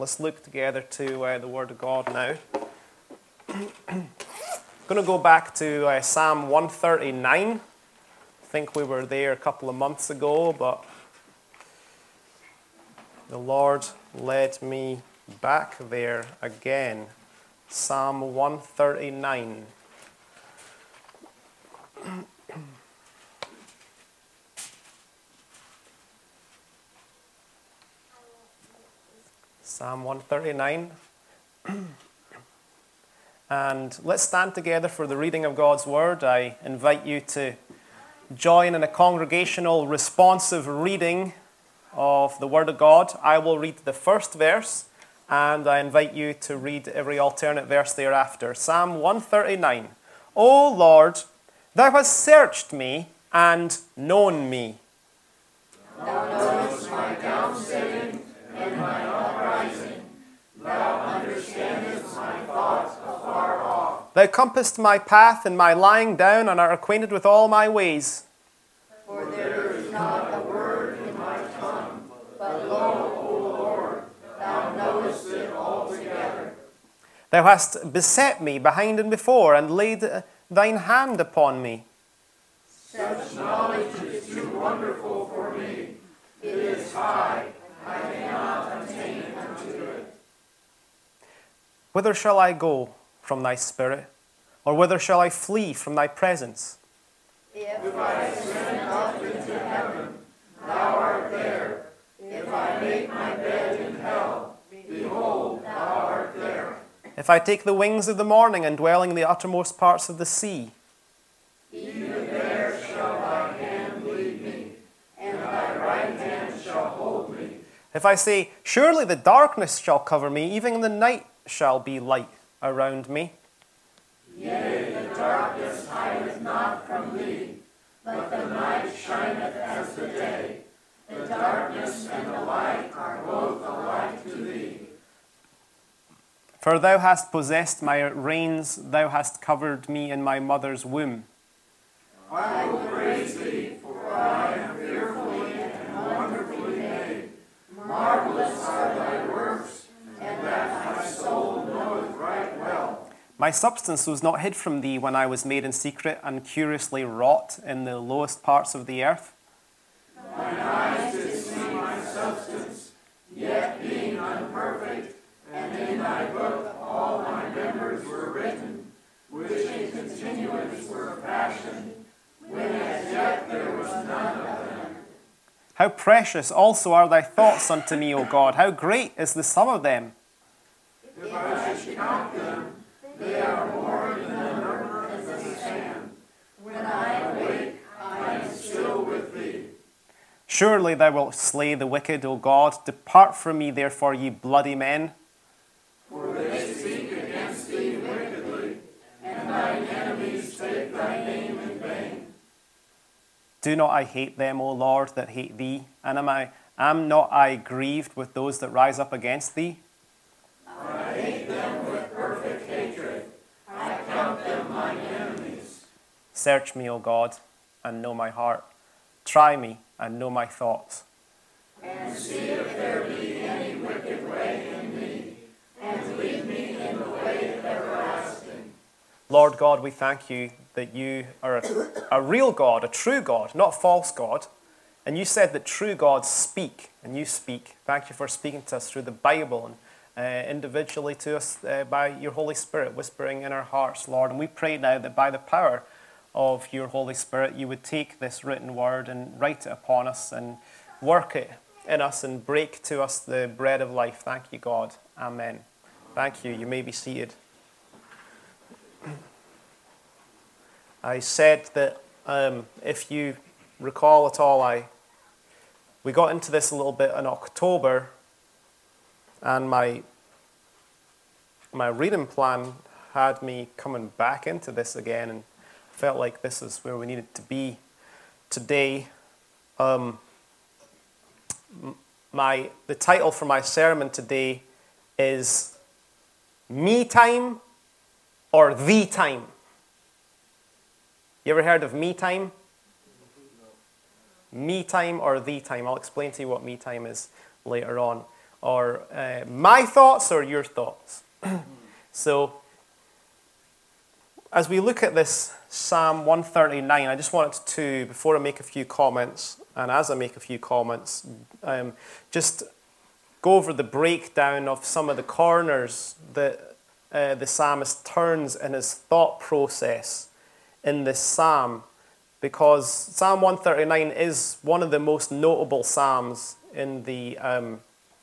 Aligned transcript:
Let's 0.00 0.20
look 0.20 0.44
together 0.44 0.80
to 0.80 1.24
uh, 1.24 1.38
the 1.38 1.48
Word 1.48 1.72
of 1.72 1.78
God 1.78 2.06
now. 2.14 2.36
I'm 3.88 4.08
going 4.86 5.00
to 5.00 5.02
go 5.04 5.18
back 5.18 5.56
to 5.56 5.88
uh, 5.88 6.00
Psalm 6.02 6.48
139. 6.48 7.24
I 7.48 7.60
think 8.44 8.76
we 8.76 8.84
were 8.84 9.04
there 9.04 9.32
a 9.32 9.36
couple 9.36 9.68
of 9.68 9.74
months 9.74 10.08
ago, 10.08 10.52
but 10.52 10.84
the 13.28 13.38
Lord 13.38 13.88
led 14.14 14.62
me 14.62 15.02
back 15.40 15.76
there 15.90 16.26
again. 16.40 17.06
Psalm 17.68 18.36
139. 18.36 19.66
Psalm 29.78 30.02
139. 30.02 30.90
and 33.48 33.98
let's 34.02 34.24
stand 34.24 34.52
together 34.52 34.88
for 34.88 35.06
the 35.06 35.16
reading 35.16 35.44
of 35.44 35.54
God's 35.54 35.86
Word. 35.86 36.24
I 36.24 36.56
invite 36.64 37.06
you 37.06 37.20
to 37.20 37.54
join 38.34 38.74
in 38.74 38.82
a 38.82 38.88
congregational 38.88 39.86
responsive 39.86 40.66
reading 40.66 41.32
of 41.94 42.36
the 42.40 42.48
Word 42.48 42.68
of 42.68 42.76
God. 42.76 43.12
I 43.22 43.38
will 43.38 43.60
read 43.60 43.76
the 43.84 43.92
first 43.92 44.34
verse, 44.34 44.86
and 45.30 45.68
I 45.68 45.78
invite 45.78 46.12
you 46.12 46.34
to 46.34 46.56
read 46.56 46.88
every 46.88 47.20
alternate 47.20 47.66
verse 47.66 47.92
thereafter. 47.92 48.54
Psalm 48.54 48.94
139. 48.94 49.90
O 50.34 50.74
Lord, 50.74 51.20
thou 51.76 51.92
hast 51.92 52.18
searched 52.18 52.72
me 52.72 53.10
and 53.32 53.78
known 53.96 54.50
me. 54.50 54.78
Thou 55.98 56.37
Thou 64.18 64.26
compassest 64.26 64.80
my 64.80 64.98
path 64.98 65.46
and 65.46 65.56
my 65.56 65.74
lying 65.74 66.16
down, 66.16 66.48
and 66.48 66.58
art 66.58 66.72
acquainted 66.72 67.12
with 67.12 67.24
all 67.24 67.46
my 67.46 67.68
ways. 67.68 68.24
For 69.06 69.24
there 69.30 69.74
is 69.74 69.92
not 69.92 70.34
a 70.34 70.40
word 70.40 70.98
in 71.06 71.16
my 71.16 71.38
tongue, 71.60 72.10
but 72.36 72.68
lo, 72.68 73.14
O 73.16 73.38
Lord, 73.38 74.02
thou 74.40 74.74
knowest 74.74 75.28
it 75.28 75.52
altogether. 75.52 76.56
Thou 77.30 77.44
hast 77.44 77.92
beset 77.92 78.42
me 78.42 78.58
behind 78.58 78.98
and 78.98 79.08
before, 79.08 79.54
and 79.54 79.70
laid 79.70 80.02
thine 80.50 80.78
hand 80.78 81.20
upon 81.20 81.62
me. 81.62 81.84
Such 82.66 83.36
knowledge 83.36 84.02
is 84.02 84.26
too 84.26 84.50
wonderful 84.58 85.30
for 85.32 85.56
me. 85.56 85.94
It 86.42 86.56
is 86.56 86.92
high, 86.92 87.52
I 87.86 88.00
cannot 88.00 88.82
attain 88.82 89.22
unto 89.38 89.84
it. 89.84 90.12
Whither 91.92 92.14
shall 92.14 92.40
I 92.40 92.52
go 92.52 92.96
from 93.28 93.42
thy 93.42 93.54
spirit? 93.54 94.06
Or 94.64 94.74
whither 94.74 94.98
shall 94.98 95.20
I 95.20 95.28
flee 95.28 95.74
from 95.74 95.94
thy 95.94 96.06
presence? 96.06 96.78
If 97.54 97.94
I 97.94 98.22
ascend 98.24 98.80
up 98.88 99.22
into 99.22 99.58
heaven, 99.58 100.14
thou 100.66 100.96
art 100.96 101.30
there. 101.30 101.86
If 102.18 102.48
I 102.48 102.80
make 102.80 103.08
my 103.10 103.36
bed 103.36 103.80
in 103.80 103.96
hell, 103.96 104.58
behold, 104.70 105.62
thou 105.62 105.96
art 106.06 106.34
there. 106.38 106.78
If 107.18 107.28
I 107.28 107.38
take 107.38 107.64
the 107.64 107.74
wings 107.74 108.08
of 108.08 108.16
the 108.16 108.24
morning 108.24 108.64
and 108.64 108.78
dwell 108.78 109.02
in 109.02 109.14
the 109.14 109.28
uttermost 109.28 109.76
parts 109.76 110.08
of 110.08 110.16
the 110.16 110.26
sea, 110.26 110.70
Even 111.70 112.28
there 112.28 112.80
shall 112.86 113.20
thy 113.20 113.52
hand 113.58 114.06
lead 114.06 114.40
me, 114.42 114.72
and 115.18 115.38
thy 115.38 115.76
right 115.76 116.16
hand 116.18 116.54
shall 116.62 116.88
hold 116.88 117.36
me. 117.36 117.58
if 117.92 118.06
I 118.06 118.14
say, 118.14 118.52
Surely 118.62 119.04
the 119.04 119.16
darkness 119.16 119.76
shall 119.78 119.98
cover 119.98 120.30
me, 120.30 120.56
even 120.56 120.80
the 120.80 120.88
night 120.88 121.26
shall 121.46 121.78
be 121.78 122.00
light 122.00 122.30
around 122.62 123.08
me. 123.08 123.32
Yea, 124.36 125.08
the 125.08 125.14
darkness 125.14 125.88
hideth 125.88 126.40
not 126.42 126.86
from 126.86 127.16
thee, 127.16 127.56
but 128.04 128.30
the 128.30 128.46
night 128.46 128.94
shineth 128.94 129.56
as 129.56 129.94
the 129.94 130.06
day. 130.08 130.60
The 131.08 131.26
darkness 131.26 132.08
and 132.08 132.26
the 132.26 132.40
light 132.40 132.90
are 132.94 133.22
both 133.24 133.66
alike 133.66 134.22
to 134.24 134.34
thee. 134.36 134.80
For 136.60 136.78
thou 136.78 136.98
hast 136.98 137.32
possessed 137.32 137.82
my 137.82 138.02
reins, 138.02 138.90
thou 138.90 139.08
hast 139.08 139.40
covered 139.40 139.88
me 139.88 140.10
in 140.10 140.22
my 140.22 140.38
mother's 140.38 140.84
womb. 140.84 141.24
I 142.30 142.66
will 142.66 142.86
praise 142.88 143.38
thee, 143.38 143.76
for 143.80 144.12
I 144.12 144.54
am 144.54 144.76
fearfully 144.76 145.52
and 145.52 145.94
wonderfully 145.94 146.76
made. 146.76 147.30
Marvelous 147.86 148.64
are 148.64 148.94
thy 148.94 149.26
works, 149.28 149.86
and 150.20 150.44
that 150.46 150.96
my 150.96 151.04
soul 151.06 151.64
knoweth 151.64 152.14
right 152.16 152.58
well. 152.58 153.08
My 153.40 153.52
substance 153.52 154.08
was 154.08 154.20
not 154.20 154.40
hid 154.40 154.56
from 154.56 154.80
thee 154.80 154.98
when 154.98 155.14
I 155.14 155.26
was 155.26 155.44
made 155.44 155.64
in 155.64 155.70
secret 155.70 156.18
and 156.24 156.44
curiously 156.44 157.04
wrought 157.04 157.60
in 157.64 157.84
the 157.84 158.00
lowest 158.00 158.42
parts 158.42 158.74
of 158.74 158.86
the 158.86 159.04
earth. 159.04 159.32
Mine 160.36 160.56
eyes 160.56 161.12
did 161.12 161.36
see 161.36 161.70
my 161.70 162.00
substance, 162.00 162.90
yet 163.32 163.80
being 163.80 164.18
unperfect, 164.18 165.14
and 165.52 165.78
in 165.78 165.98
thy 165.98 166.26
book 166.32 166.76
all 166.80 167.22
my 167.22 167.48
members 167.50 168.04
were 168.04 168.32
written, 168.32 168.90
which 169.30 169.52
in 169.52 169.92
continuance 169.92 170.88
were 170.88 171.20
fashioned, 171.22 171.94
when 172.40 172.72
as 172.72 173.12
yet 173.12 173.48
there 173.48 173.76
was 173.76 174.04
none 174.04 174.40
of 174.40 174.68
them. 174.68 174.96
How 175.74 175.90
precious 175.90 176.50
also 176.50 176.92
are 176.92 177.08
thy 177.08 177.22
thoughts 177.22 177.70
unto 177.70 177.94
me, 177.94 178.12
O 178.12 178.24
God! 178.24 178.56
How 178.56 178.72
great 178.72 179.12
is 179.16 179.32
the 179.32 179.44
sum 179.44 179.68
of 179.68 179.84
them! 179.84 180.16
If 181.22 181.32
I 181.32 181.76
should 181.76 181.94
count 181.94 182.34
them, 182.34 182.77
they 183.18 183.40
are 183.40 183.72
more 183.72 184.14
the 184.14 184.28
number 184.28 185.08
the 185.24 185.54
sand. 185.56 186.10
When 186.62 186.76
I 186.76 187.20
awake, 187.30 187.76
I 188.00 188.34
am 188.36 188.50
still 188.50 189.04
with 189.04 189.34
thee. 189.34 189.66
Surely 190.46 190.94
thou 190.94 191.12
wilt 191.12 191.34
slay 191.34 191.74
the 191.74 191.86
wicked, 191.86 192.24
O 192.24 192.36
God. 192.36 192.74
Depart 192.84 193.36
from 193.36 193.58
me, 193.58 193.70
therefore, 193.70 194.14
ye 194.14 194.30
bloody 194.30 194.74
men. 194.74 195.12
For 196.10 196.32
they 196.32 196.72
speak 196.72 197.12
against 197.12 197.68
thee 197.68 197.98
wickedly, 197.98 198.78
and 199.22 199.48
thine 199.50 199.84
enemies 199.84 200.56
take 200.56 200.92
thy 200.92 201.24
name 201.24 201.58
in 201.58 201.78
vain. 201.78 202.26
Do 203.60 203.76
not 203.76 203.90
I 203.90 204.04
hate 204.04 204.38
them, 204.38 204.60
O 204.60 204.72
Lord, 204.72 205.10
that 205.16 205.30
hate 205.30 205.58
thee? 205.58 205.84
And 206.02 206.18
am 206.18 206.28
I 206.28 206.50
am 206.78 207.08
not 207.08 207.30
I 207.32 207.56
grieved 207.56 208.16
with 208.16 208.32
those 208.32 208.58
that 208.60 208.70
rise 208.70 208.98
up 208.98 209.12
against 209.12 209.54
thee? 209.54 209.80
I 210.66 211.12
hate 211.12 211.48
them 211.48 211.90
with 211.90 212.14
perfect 212.14 212.68
hatred. 212.68 213.24
I 213.68 213.98
count 214.06 214.44
them 214.44 214.72
mine 214.72 214.98
enemies. 214.98 215.84
Search 216.38 216.76
me, 216.76 216.88
O 216.88 217.00
God, 217.00 217.34
and 217.82 218.00
know 218.00 218.14
my 218.14 218.30
heart. 218.30 218.64
Try 219.24 219.56
me 219.56 219.80
and 219.98 220.20
know 220.20 220.30
my 220.30 220.46
thoughts. 220.46 221.02
And 221.82 222.16
see 222.16 222.36
if 222.36 222.76
there 222.76 223.02
be 223.02 223.40
any 223.40 223.74
wicked 223.74 224.30
way 224.30 224.72
in 224.72 224.94
me, 224.94 225.36
and 225.82 226.16
lead 226.16 226.46
me 226.46 226.76
in 226.76 226.96
the 227.00 227.10
way 227.10 227.60
everlasting. 227.64 228.72
Lord 229.28 229.58
God, 229.58 229.82
we 229.82 229.90
thank 229.90 230.30
you 230.30 230.52
that 230.74 230.94
you 230.94 231.26
are 231.42 231.56
a, 231.56 231.90
a 232.12 232.22
real 232.22 232.52
God, 232.52 232.84
a 232.84 232.88
true 232.88 233.20
God, 233.20 233.52
not 233.56 233.72
false 233.72 234.12
God. 234.12 234.46
And 235.04 235.18
you 235.18 235.24
said 235.24 235.52
that 235.54 235.64
true 235.64 235.96
gods 235.96 236.28
speak, 236.28 236.90
and 237.02 237.16
you 237.16 237.24
speak. 237.24 237.74
Thank 237.84 238.10
you 238.10 238.14
for 238.14 238.28
speaking 238.28 238.62
to 238.66 238.76
us 238.76 238.88
through 238.88 239.02
the 239.02 239.10
Bible 239.10 239.76
and 240.16 240.46
uh, 240.46 240.48
individually 240.48 241.16
to 241.16 241.36
us 241.36 241.64
uh, 241.64 241.82
by 241.82 242.06
your 242.06 242.30
Holy 242.30 242.54
Spirit, 242.54 242.94
whispering 242.94 243.42
in 243.42 243.50
our 243.50 243.64
hearts, 243.64 244.06
Lord. 244.06 244.30
And 244.30 244.38
we 244.38 244.46
pray 244.46 244.78
now 244.78 244.98
that 244.98 245.16
by 245.16 245.32
the 245.32 245.38
power 245.38 245.82
of 246.34 246.72
your 246.72 246.88
Holy 246.88 247.14
Spirit, 247.14 247.54
you 247.54 247.68
would 247.68 247.82
take 247.82 248.18
this 248.18 248.44
written 248.44 248.74
word 248.74 249.08
and 249.08 249.38
write 249.40 249.66
it 249.66 249.70
upon 249.70 250.06
us 250.06 250.32
and 250.32 250.58
work 251.00 251.34
it 251.34 251.50
in 251.88 252.00
us 252.00 252.22
and 252.22 252.44
break 252.44 252.82
to 252.82 253.02
us 253.02 253.18
the 253.18 253.50
bread 253.56 253.80
of 253.80 253.90
life. 253.90 254.18
Thank 254.18 254.44
you, 254.52 254.58
God. 254.58 254.94
Amen. 255.18 255.60
Thank 256.14 256.44
you. 256.44 256.52
You 256.52 256.66
may 256.66 256.82
be 256.82 256.92
seated. 256.92 257.34
I 261.02 261.20
said 261.20 261.70
that 261.74 262.02
um, 262.26 262.66
if 262.84 263.10
you 263.10 263.36
recall 263.80 264.26
at 264.26 264.38
all, 264.40 264.60
I 264.60 264.86
we 266.04 266.12
got 266.12 266.30
into 266.30 266.50
this 266.50 266.70
a 266.70 266.76
little 266.76 266.92
bit 266.92 267.12
in 267.16 267.26
October, 267.26 268.10
and 269.42 269.68
my 269.70 270.02
my 271.72 271.88
reading 271.88 272.26
plan 272.26 272.74
had 273.12 273.42
me 273.42 273.68
coming 273.76 274.12
back 274.16 274.46
into 274.46 274.72
this 274.72 274.96
again, 274.96 275.30
and 275.30 275.44
felt 275.98 276.16
like 276.16 276.42
this 276.42 276.62
is 276.62 276.78
where 276.84 276.96
we 276.96 277.06
needed 277.06 277.34
to 277.34 277.42
be 277.42 277.76
today. 278.50 279.08
Um, 279.80 280.20
my 282.32 282.70
the 282.86 282.94
title 282.94 283.32
for 283.32 283.46
my 283.46 283.60
sermon 283.60 284.08
today 284.08 284.62
is 285.18 285.76
"Me 286.68 287.04
Time" 287.04 287.60
or 288.52 288.74
"Thee 288.74 289.06
Time." 289.06 289.48
You 291.44 291.52
ever 291.52 291.62
heard 291.62 291.82
of 291.82 291.94
me 291.94 292.14
time? 292.14 292.52
Me 294.52 294.84
time 294.84 295.18
or 295.18 295.40
thee 295.40 295.60
time? 295.60 295.86
I'll 295.86 295.96
explain 295.96 296.30
to 296.32 296.42
you 296.42 296.48
what 296.48 296.62
me 296.62 296.76
time 296.76 297.06
is 297.06 297.30
later 297.64 297.98
on. 297.98 298.24
or 298.60 299.02
uh, 299.10 299.44
my 299.48 299.86
thoughts 299.86 300.30
or 300.30 300.42
your 300.42 300.62
thoughts. 300.62 301.22
so, 302.12 302.52
as 304.52 304.68
we 304.68 304.80
look 304.80 305.02
at 305.02 305.14
this 305.14 305.54
Psalm 305.68 306.24
139, 306.24 307.06
I 307.08 307.16
just 307.16 307.32
wanted 307.32 307.66
to, 307.66 308.06
before 308.06 308.36
I 308.36 308.38
make 308.38 308.60
a 308.60 308.62
few 308.62 308.84
comments, 308.84 309.60
and 309.76 309.90
as 309.90 310.10
I 310.10 310.14
make 310.14 310.36
a 310.36 310.40
few 310.40 310.58
comments, 310.58 311.26
um, 311.62 311.92
just 312.30 312.62
go 313.42 313.56
over 313.56 313.72
the 313.72 313.84
breakdown 313.84 314.66
of 314.66 314.84
some 314.84 315.10
of 315.10 315.16
the 315.16 315.22
corners 315.22 316.14
that 316.32 316.76
uh, 317.12 317.34
the 317.34 317.46
psalmist 317.46 318.06
turns 318.06 318.56
in 318.56 318.72
his 318.72 318.94
thought 318.94 319.40
process 319.40 320.28
in 320.82 321.04
this 321.04 321.20
psalm, 321.20 321.82
because 322.40 322.90
Psalm 322.90 323.42
139 323.42 324.16
is 324.16 324.56
one 324.62 324.82
of 324.82 324.90
the 324.90 324.98
most 324.98 325.30
notable 325.30 325.82
psalms 325.82 326.56
in 326.72 327.02
the 327.02 327.36
um, 327.38 327.80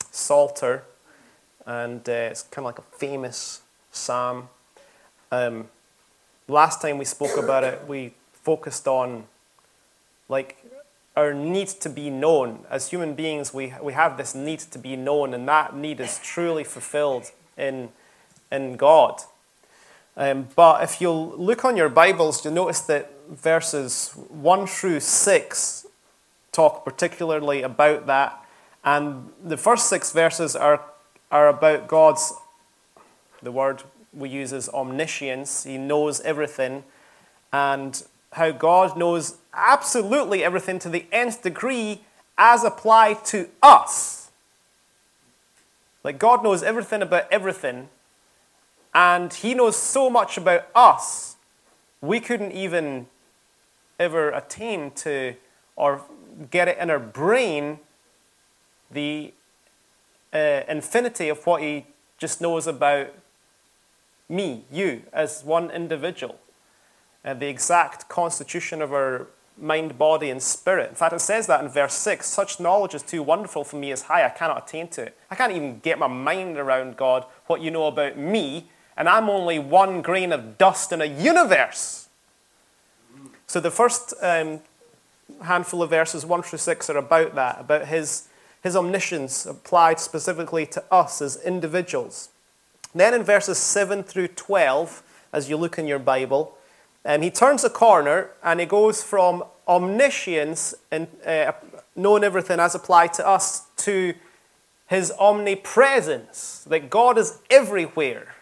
Psalter, 0.10 0.84
and 1.66 2.08
uh, 2.10 2.12
it's 2.12 2.44
kind 2.44 2.60
of 2.60 2.66
like 2.66 2.80
a 2.80 2.98
famous 2.98 3.62
psalm. 3.92 4.50
Um, 5.32 5.68
last 6.48 6.82
time 6.82 6.98
we 6.98 7.06
spoke 7.06 7.38
about 7.38 7.64
it, 7.64 7.88
we 7.88 8.14
focused 8.34 8.88
on 8.88 9.26
like 10.30 10.58
our 11.16 11.34
need 11.34 11.68
to 11.68 11.90
be 11.90 12.10
known. 12.10 12.66
As 12.70 12.90
human 12.90 13.16
beings, 13.16 13.54
we, 13.54 13.74
we 13.82 13.94
have 13.94 14.18
this 14.18 14.36
need 14.36 14.60
to 14.60 14.80
be 14.80 14.96
known, 14.96 15.34
and 15.34 15.48
that 15.48 15.76
need 15.76 16.00
is 16.00 16.20
truly 16.22 16.64
fulfilled 16.64 17.32
in, 17.58 17.90
in 18.52 18.76
God. 18.76 19.22
Um, 20.18 20.50
but 20.56 20.84
if 20.84 21.02
you 21.02 21.12
look 21.12 21.66
on 21.66 21.78
your 21.78 21.90
Bibles, 21.90 22.44
you'll 22.44 22.54
notice 22.54 22.82
that 22.82 23.12
verses 23.30 24.12
1 24.30 24.68
through 24.68 25.00
6 25.00 25.88
talk 26.52 26.86
particularly 26.86 27.62
about 27.62 28.08
that. 28.08 28.46
And 28.84 29.32
the 29.44 29.58
first 29.58 29.90
six 29.90 30.12
verses 30.12 30.56
are, 30.56 30.82
are 31.32 31.50
about 31.50 31.88
God's, 31.88 32.34
the 33.42 33.52
word 33.52 33.84
we 34.16 34.30
use 34.30 34.54
is 34.54 34.70
omniscience. 34.70 35.64
He 35.64 35.78
knows 35.78 36.22
everything. 36.22 36.84
And 37.52 38.02
how 38.34 38.52
God 38.52 38.98
knows 38.98 39.38
absolutely 39.54 40.44
everything 40.44 40.80
to 40.80 40.90
the 40.90 41.06
nth 41.12 41.42
degree 41.42 42.02
as 42.38 42.64
applied 42.64 43.24
to 43.26 43.50
us. 43.64 44.30
Like 46.04 46.20
God 46.20 46.44
knows 46.44 46.62
everything 46.62 47.02
about 47.02 47.32
everything, 47.32 47.90
and 48.94 49.34
He 49.34 49.54
knows 49.54 49.76
so 49.76 50.10
much 50.10 50.38
about 50.38 50.68
us, 50.76 51.36
we 52.02 52.20
couldn't 52.20 52.52
even 52.52 53.08
ever 54.00 54.30
attain 54.30 54.92
to 54.92 55.36
or 55.76 56.02
get 56.52 56.68
it 56.68 56.78
in 56.78 56.90
our 56.90 57.00
brain 57.00 57.80
the 58.92 59.34
uh, 60.34 60.62
infinity 60.68 61.30
of 61.30 61.46
what 61.48 61.62
He 61.62 61.86
just 62.18 62.42
knows 62.42 62.68
about 62.68 63.14
me, 64.30 64.66
you, 64.72 65.04
as 65.14 65.44
one 65.44 65.70
individual. 65.72 66.40
Uh, 67.24 67.34
the 67.34 67.48
exact 67.48 68.08
constitution 68.10 68.82
of 68.82 68.94
our 68.94 69.28
mind, 69.58 69.98
body, 69.98 70.30
and 70.30 70.42
spirit. 70.42 70.90
In 70.90 70.96
fact, 70.96 71.14
it 71.14 71.22
says 71.22 71.48
that 71.48 71.64
in 71.64 71.70
verse 71.70 71.94
6 71.94 72.26
such 72.26 72.60
knowledge 72.60 72.94
is 72.94 73.04
too 73.04 73.24
wonderful 73.24 73.64
for 73.64 73.78
me 73.78 73.92
as 73.92 74.04
high, 74.04 74.26
I 74.26 74.30
cannot 74.30 74.68
attain 74.68 74.88
to 74.90 75.04
it. 75.04 75.18
I 75.32 75.36
can't 75.36 75.54
even 75.54 75.80
get 75.80 75.98
my 75.98 76.08
mind 76.08 76.58
around, 76.58 76.98
God, 76.98 77.26
what 77.48 77.62
you 77.62 77.72
know 77.72 77.88
about 77.88 78.18
me, 78.18 78.70
and 78.98 79.08
I'm 79.08 79.30
only 79.30 79.60
one 79.60 80.02
grain 80.02 80.32
of 80.32 80.58
dust 80.58 80.92
in 80.92 81.02
a 81.02 81.06
universe. 81.06 82.08
So 83.48 83.60
the 83.60 83.72
first 83.72 84.14
um, 84.22 84.60
handful 85.44 85.84
of 85.84 85.90
verses, 85.90 86.26
1 86.26 86.44
through 86.44 86.60
6, 86.60 86.90
are 86.90 86.98
about 86.98 87.36
that, 87.36 87.60
about 87.60 87.88
his, 87.88 88.28
his 88.62 88.76
omniscience 88.76 89.46
applied 89.46 90.00
specifically 90.00 90.66
to 90.68 90.84
us 90.92 91.22
as 91.22 91.42
individuals. 91.44 92.30
Then 92.96 93.14
in 93.14 93.24
verses 93.24 93.58
7 93.58 94.04
through 94.04 94.30
12, 94.30 95.04
as 95.34 95.50
you 95.50 95.58
look 95.58 95.78
in 95.78 95.86
your 95.86 96.00
Bible, 96.00 96.58
um, 97.04 97.22
he 97.22 97.30
turns 97.30 97.66
a 97.66 97.70
corner 97.70 98.32
and 98.42 98.60
he 98.62 98.66
goes 98.66 99.04
from 99.04 99.44
omniscience 99.68 100.74
and 100.92 101.08
uh, 101.26 101.52
knowing 101.96 102.24
everything 102.24 102.60
as 102.60 102.74
applied 102.74 103.14
to 103.16 103.28
us 103.28 103.68
to 103.78 104.14
his 104.88 105.12
omnipresence, 105.20 106.66
that 106.70 106.90
God 106.90 107.18
is 107.18 107.40
everywhere. 107.50 108.34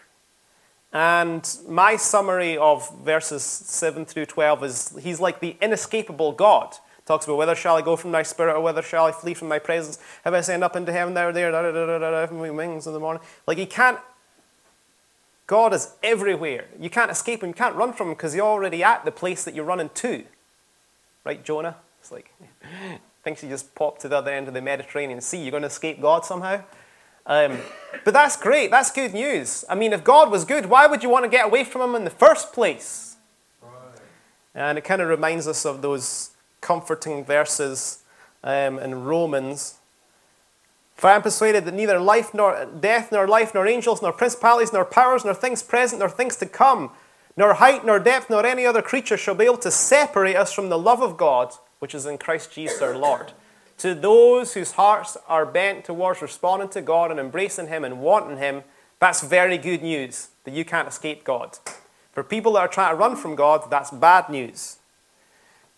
And 0.92 1.58
my 1.68 1.96
summary 1.96 2.56
of 2.56 2.88
verses 3.00 3.42
7 3.42 4.04
through 4.04 4.26
12 4.26 4.64
is 4.64 4.96
he's 5.00 5.18
like 5.18 5.40
the 5.40 5.56
inescapable 5.60 6.32
God. 6.32 6.76
Talks 7.06 7.26
about 7.26 7.36
whether 7.36 7.54
shall 7.54 7.76
I 7.76 7.82
go 7.82 7.96
from 7.96 8.12
thy 8.12 8.22
spirit 8.22 8.54
or 8.54 8.60
whether 8.60 8.82
shall 8.82 9.06
I 9.06 9.12
flee 9.12 9.34
from 9.34 9.48
thy 9.48 9.58
presence. 9.58 9.98
Have 10.24 10.32
I 10.32 10.38
ascend 10.38 10.62
up 10.62 10.76
into 10.76 10.92
heaven 10.92 11.12
there, 11.12 11.32
there, 11.32 11.50
da, 11.50 11.62
da, 11.62 11.72
da, 11.72 11.98
da, 11.98 12.26
da, 12.26 12.52
wings 12.52 12.86
in 12.86 12.92
the 12.92 13.00
morning. 13.00 13.22
Like 13.46 13.58
he 13.58 13.66
can't 13.66 13.98
God 15.46 15.74
is 15.74 15.94
everywhere. 16.02 16.66
You 16.78 16.90
can't 16.90 17.10
escape 17.10 17.42
him, 17.42 17.48
you 17.48 17.54
can't 17.54 17.76
run 17.76 17.92
from 17.92 18.08
him 18.08 18.14
because 18.14 18.34
you're 18.34 18.46
already 18.46 18.82
at 18.82 19.04
the 19.04 19.12
place 19.12 19.44
that 19.44 19.54
you're 19.54 19.64
running 19.64 19.90
to. 19.94 20.24
Right, 21.24 21.44
Jonah? 21.44 21.76
It's 22.00 22.12
like, 22.12 22.32
thinks 23.24 23.40
he 23.40 23.48
just 23.48 23.74
popped 23.74 24.02
to 24.02 24.08
the 24.08 24.18
other 24.18 24.30
end 24.30 24.48
of 24.48 24.54
the 24.54 24.62
Mediterranean 24.62 25.20
Sea. 25.20 25.42
You're 25.42 25.50
going 25.50 25.62
to 25.62 25.68
escape 25.68 26.00
God 26.00 26.24
somehow? 26.24 26.62
Um, 27.26 27.58
but 28.04 28.12
that's 28.12 28.36
great. 28.36 28.70
That's 28.70 28.90
good 28.90 29.14
news. 29.14 29.64
I 29.68 29.74
mean, 29.74 29.92
if 29.92 30.04
God 30.04 30.30
was 30.30 30.44
good, 30.44 30.66
why 30.66 30.86
would 30.86 31.02
you 31.02 31.08
want 31.08 31.24
to 31.24 31.30
get 31.30 31.46
away 31.46 31.64
from 31.64 31.80
him 31.80 31.94
in 31.94 32.04
the 32.04 32.10
first 32.10 32.52
place? 32.52 33.16
Right. 33.62 33.72
And 34.54 34.76
it 34.76 34.84
kind 34.84 35.00
of 35.00 35.08
reminds 35.08 35.48
us 35.48 35.64
of 35.64 35.80
those 35.80 36.30
comforting 36.60 37.24
verses 37.24 38.02
um, 38.42 38.78
in 38.78 39.04
Romans 39.04 39.78
for 40.94 41.10
I 41.10 41.16
am 41.16 41.22
persuaded 41.22 41.64
that 41.64 41.74
neither 41.74 41.98
life 41.98 42.32
nor 42.32 42.66
death, 42.66 43.10
nor 43.10 43.26
life, 43.26 43.52
nor 43.54 43.66
angels, 43.66 44.00
nor 44.00 44.12
principalities, 44.12 44.72
nor 44.72 44.84
powers, 44.84 45.24
nor 45.24 45.34
things 45.34 45.62
present, 45.62 45.98
nor 46.00 46.08
things 46.08 46.36
to 46.36 46.46
come, 46.46 46.90
nor 47.36 47.54
height, 47.54 47.84
nor 47.84 47.98
depth, 47.98 48.30
nor 48.30 48.46
any 48.46 48.64
other 48.64 48.82
creature 48.82 49.16
shall 49.16 49.34
be 49.34 49.44
able 49.44 49.56
to 49.58 49.70
separate 49.70 50.36
us 50.36 50.52
from 50.52 50.68
the 50.68 50.78
love 50.78 51.02
of 51.02 51.16
God, 51.16 51.52
which 51.80 51.94
is 51.94 52.06
in 52.06 52.18
Christ 52.18 52.52
Jesus 52.52 52.80
our 52.80 52.96
Lord. 52.96 53.32
To 53.78 53.94
those 53.94 54.54
whose 54.54 54.72
hearts 54.72 55.16
are 55.26 55.44
bent 55.44 55.84
towards 55.84 56.22
responding 56.22 56.68
to 56.70 56.80
God 56.80 57.10
and 57.10 57.18
embracing 57.18 57.66
Him 57.66 57.84
and 57.84 58.00
wanting 58.00 58.38
Him, 58.38 58.62
that's 59.00 59.20
very 59.20 59.58
good 59.58 59.82
news 59.82 60.28
that 60.44 60.54
you 60.54 60.64
can't 60.64 60.86
escape 60.86 61.24
God. 61.24 61.58
For 62.12 62.22
people 62.22 62.52
that 62.52 62.60
are 62.60 62.68
trying 62.68 62.92
to 62.92 62.96
run 62.96 63.16
from 63.16 63.34
God, 63.34 63.68
that's 63.68 63.90
bad 63.90 64.28
news. 64.28 64.76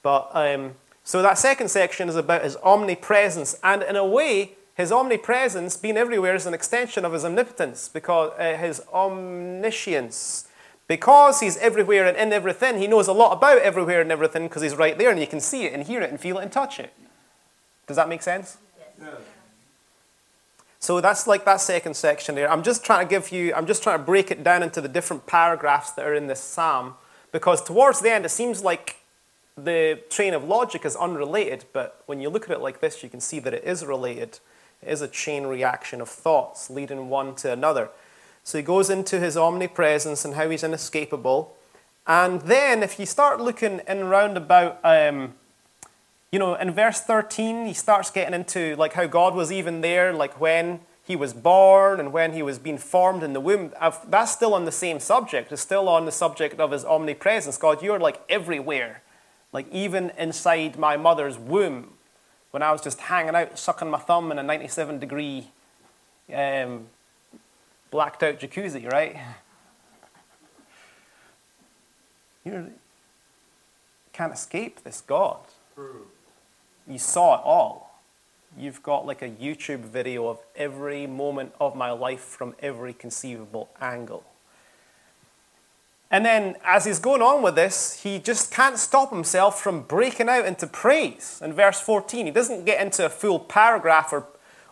But 0.03 0.31
um, 0.35 0.75
so 1.03 1.23
that 1.23 1.39
second 1.39 1.69
section 1.69 2.11
is 2.11 2.17
about 2.17 2.45
His 2.45 2.57
omnipresence, 2.63 3.59
and 3.65 3.83
in 3.83 3.97
a 3.97 4.07
way, 4.07 4.53
his 4.76 4.93
omnipresence, 4.93 5.76
being 5.76 5.96
everywhere, 5.96 6.34
is 6.34 6.44
an 6.44 6.52
extension 6.52 7.06
of 7.06 7.14
his 7.14 7.25
omnipotence, 7.25 7.88
because 7.88 8.32
uh, 8.38 8.58
his 8.58 8.82
omniscience. 8.93 10.48
Because 10.86 11.41
he's 11.41 11.56
everywhere 11.56 12.06
and 12.06 12.17
in 12.17 12.32
everything, 12.32 12.79
he 12.79 12.86
knows 12.86 13.08
a 13.08 13.12
lot 13.12 13.32
about 13.32 13.58
everywhere 13.58 14.01
and 14.01 14.12
everything 14.12 14.44
because 14.44 14.62
he's 14.62 14.77
right 14.77 14.96
there 14.96 15.10
and 15.10 15.19
you 15.19 15.27
can 15.27 15.41
see 15.41 15.65
it 15.65 15.72
and 15.72 15.82
hear 15.82 16.01
it 16.01 16.10
and 16.10 16.20
feel 16.20 16.39
it 16.39 16.43
and 16.43 16.53
touch 16.53 16.79
it. 16.79 16.93
Does 17.89 17.96
that 17.96 18.08
make 18.08 18.22
sense? 18.22 18.58
So 20.79 21.01
that's 21.01 21.27
like 21.27 21.44
that 21.44 21.60
second 21.60 21.94
section 21.94 22.36
there. 22.36 22.48
I'm 22.48 22.62
just 22.62 22.84
trying 22.84 23.05
to 23.05 23.10
give 23.10 23.32
you, 23.32 23.53
I'm 23.53 23.67
just 23.67 23.82
trying 23.82 23.98
to 23.98 24.05
break 24.05 24.31
it 24.31 24.44
down 24.44 24.62
into 24.62 24.81
the 24.81 24.89
different 24.89 25.27
paragraphs 25.27 25.91
that 25.93 26.06
are 26.06 26.15
in 26.15 26.29
this 26.29 26.41
psalm 26.41 26.94
because 27.32 27.60
towards 27.65 28.01
the 28.01 28.12
end 28.12 28.24
it 28.24 28.29
seems 28.29 28.62
like 28.62 28.98
the 29.56 30.01
train 30.10 30.34
of 30.34 30.44
logic 30.44 30.84
is 30.84 30.94
unrelated, 30.94 31.65
but 31.72 32.03
when 32.06 32.20
you 32.20 32.29
look 32.29 32.44
at 32.44 32.51
it 32.51 32.60
like 32.60 32.81
this, 32.81 33.03
you 33.03 33.08
can 33.08 33.20
see 33.20 33.41
that 33.41 33.55
it 33.55 33.65
is 33.65 33.84
related. 33.84 34.39
Is 34.83 35.01
a 35.01 35.09
chain 35.09 35.47
reaction 35.47 36.01
of 36.01 36.09
thoughts 36.09 36.71
leading 36.71 37.09
one 37.09 37.35
to 37.37 37.53
another. 37.53 37.91
So 38.45 38.59
he 38.59 38.63
goes 38.63 38.89
into 38.91 39.19
his 39.19 39.37
omnipresence 39.37 40.25
and 40.25 40.35
how 40.35 40.49
he's 40.49 40.63
inescapable. 40.63 41.56
And 42.06 42.43
then, 42.43 42.85
if 42.85 43.01
you 43.01 43.06
start 43.06 43.41
looking 43.41 43.81
in 43.89 44.05
round 44.05 44.37
about, 44.37 44.79
um, 44.85 45.35
you 46.31 46.39
know, 46.39 46.55
in 46.55 46.71
verse 46.71 47.01
13, 47.01 47.67
he 47.67 47.73
starts 47.73 48.11
getting 48.13 48.35
into 48.35 48.77
like 48.77 48.93
how 48.93 49.06
God 49.06 49.35
was 49.35 49.51
even 49.51 49.81
there, 49.81 50.13
like 50.13 50.41
when 50.41 50.81
he 51.03 51.17
was 51.17 51.33
born 51.33 51.99
and 51.99 52.13
when 52.13 52.35
he 52.35 52.43
was 52.43 52.61
being 52.61 52.79
formed 52.79 53.25
in 53.25 53.33
the 53.33 53.41
womb. 53.41 53.73
That's 54.06 54.31
still 54.31 54.55
on 54.55 54.65
the 54.65 54.73
same 54.73 55.01
subject. 55.01 55.51
It's 55.51 55.63
still 55.63 55.89
on 55.89 56.05
the 56.05 56.13
subject 56.13 56.61
of 56.61 56.71
his 56.71 56.85
omnipresence. 56.85 57.56
God, 57.56 57.83
you're 57.83 57.99
like 57.99 58.23
everywhere, 58.29 59.03
like 59.53 59.67
even 59.73 60.11
inside 60.17 60.79
my 60.79 60.97
mother's 60.97 61.37
womb 61.37 61.95
when 62.56 62.63
I 62.63 62.72
was 62.72 62.81
just 62.81 62.98
hanging 63.03 63.34
out, 63.34 63.58
sucking 63.58 63.91
my 63.91 63.98
thumb 63.98 64.32
in 64.32 64.39
a 64.39 64.43
97 64.43 64.98
degree 64.98 65.51
um, 66.32 66.86
blacked 67.91 68.22
out 68.22 68.41
jacuzzi, 68.41 68.91
right? 68.91 69.15
You 72.46 72.72
can't 74.13 74.32
escape 74.32 74.84
this 74.84 75.03
God. 75.03 75.41
You 76.86 76.98
saw 76.98 77.34
it 77.34 77.43
all. 77.44 78.01
You've 78.56 78.82
got 78.82 79.05
like 79.05 79.20
a 79.20 79.29
YouTube 79.29 79.81
video 79.81 80.29
of 80.29 80.39
every 80.55 81.06
moment 81.06 81.53
of 81.60 81.77
my 81.77 81.91
life 81.91 82.20
from 82.20 82.55
every 82.60 82.94
conceivable 82.94 83.69
angle. 83.82 84.25
And 86.10 86.25
then, 86.25 86.56
as 86.65 86.84
he's 86.84 87.01
going 87.01 87.20
on 87.20 87.43
with 87.43 87.56
this, 87.56 88.03
he 88.03 88.20
just 88.20 88.53
can't 88.53 88.79
stop 88.79 89.10
himself 89.10 89.60
from 89.60 89.82
breaking 89.82 90.29
out 90.29 90.46
into 90.46 90.67
praise. 90.67 91.41
In 91.44 91.53
verse 91.53 91.81
14, 91.81 92.27
he 92.27 92.32
doesn't 92.32 92.65
get 92.65 92.81
into 92.81 93.05
a 93.05 93.08
full 93.08 93.41
paragraph 93.41 94.13
or, 94.13 94.27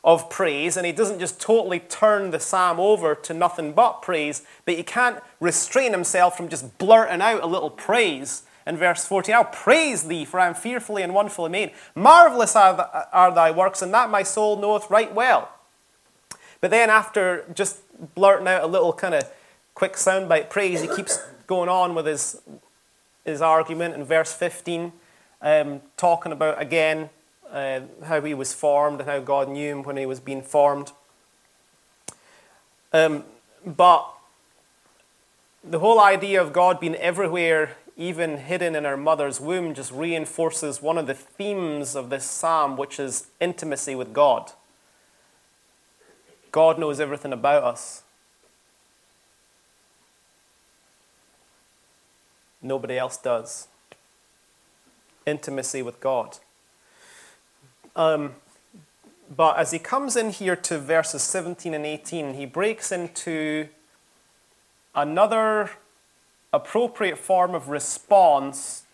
of 0.05 0.29
praise, 0.29 0.77
and 0.77 0.85
he 0.85 0.93
doesn't 0.93 1.19
just 1.19 1.41
totally 1.41 1.81
turn 1.81 2.31
the 2.31 2.39
psalm 2.39 2.79
over 2.79 3.15
to 3.15 3.33
nothing 3.33 3.73
but 3.73 4.03
praise, 4.03 4.43
but 4.67 4.75
he 4.75 4.83
can't 4.83 5.19
restrain 5.41 5.93
himself 5.93 6.37
from 6.37 6.49
just 6.49 6.77
blurting 6.77 7.23
out 7.23 7.43
a 7.43 7.47
little 7.47 7.71
praise 7.71 8.43
in 8.67 8.77
verse 8.77 9.07
14. 9.07 9.35
I'll 9.35 9.45
praise 9.45 10.05
thee, 10.05 10.27
for 10.27 10.39
I 10.39 10.47
am 10.47 10.55
fearfully 10.55 11.03
and 11.03 11.15
wonderfully 11.15 11.51
made. 11.51 11.73
Marvelous 11.95 12.55
are, 12.55 12.77
the, 12.77 13.17
are 13.17 13.35
thy 13.35 13.51
works, 13.51 13.81
and 13.81 13.93
that 13.95 14.11
my 14.11 14.23
soul 14.23 14.61
knoweth 14.61 14.91
right 14.91 15.13
well. 15.13 15.51
But 16.61 16.71
then, 16.71 16.91
after 16.91 17.47
just 17.55 17.81
blurting 18.15 18.47
out 18.47 18.63
a 18.63 18.67
little 18.67 18.93
kind 18.93 19.15
of 19.15 19.31
quick 19.75 19.95
soundbite 19.95 20.51
praise, 20.51 20.81
he 20.81 20.89
keeps 20.89 21.19
going 21.47 21.69
on 21.69 21.95
with 21.95 22.07
his, 22.07 22.41
his 23.25 23.43
argument 23.43 23.95
in 23.95 24.05
verse 24.05 24.33
15, 24.33 24.93
um, 25.43 25.83
talking 25.97 26.33
about 26.33 26.61
again 26.61 27.11
uh, 27.51 27.81
how 28.05 28.21
he 28.21 28.35
was 28.35 28.55
formed 28.55 29.01
and 29.01 29.09
how 29.09 29.21
God 29.21 29.49
knew 29.49 29.71
him 29.71 29.83
when 29.83 29.97
he 29.97 30.07
was 30.07 30.21
being 30.21 30.43
formed. 30.43 30.93
Um, 32.93 33.25
but 33.67 34.09
the 35.63 35.81
whole 35.81 36.01
idea 36.01 36.41
of 36.41 36.53
God 36.53 36.79
being 36.79 36.95
everywhere, 36.97 37.77
even 37.97 38.39
hidden 38.39 38.77
in 38.77 38.87
our 38.87 38.97
mother's 38.97 39.41
womb, 39.41 39.75
just 39.75 39.91
reinforces 39.91 40.81
one 40.81 40.99
of 40.99 41.07
the 41.07 41.15
themes 41.15 41.97
of 41.97 42.11
this 42.11 42.25
psalm, 42.25 42.77
which 42.77 43.01
is 43.01 43.29
intimacy 43.41 43.95
with 43.95 44.13
God. 44.13 44.53
God 46.53 46.79
knows 46.79 47.01
everything 47.01 47.33
about 47.33 47.65
us. 47.65 48.04
Nobody 52.65 52.99
else 52.99 53.19
does. 53.19 53.69
Intimacy 55.27 55.83
with 55.83 56.01
God. 56.01 56.39
Um, 57.95 58.35
but 59.35 59.59
as 59.59 59.71
he 59.71 59.79
comes 59.79 60.17
in 60.17 60.31
here 60.31 60.57
to 60.57 60.79
verses 60.79 61.23
17 61.23 61.75
and 61.75 61.85
18, 61.85 62.35
he 62.35 62.47
breaks 62.47 62.91
into 62.91 63.69
another 64.95 65.71
appropriate 66.53 67.19
form 67.19 67.55
of 67.55 67.69
response 67.69 68.85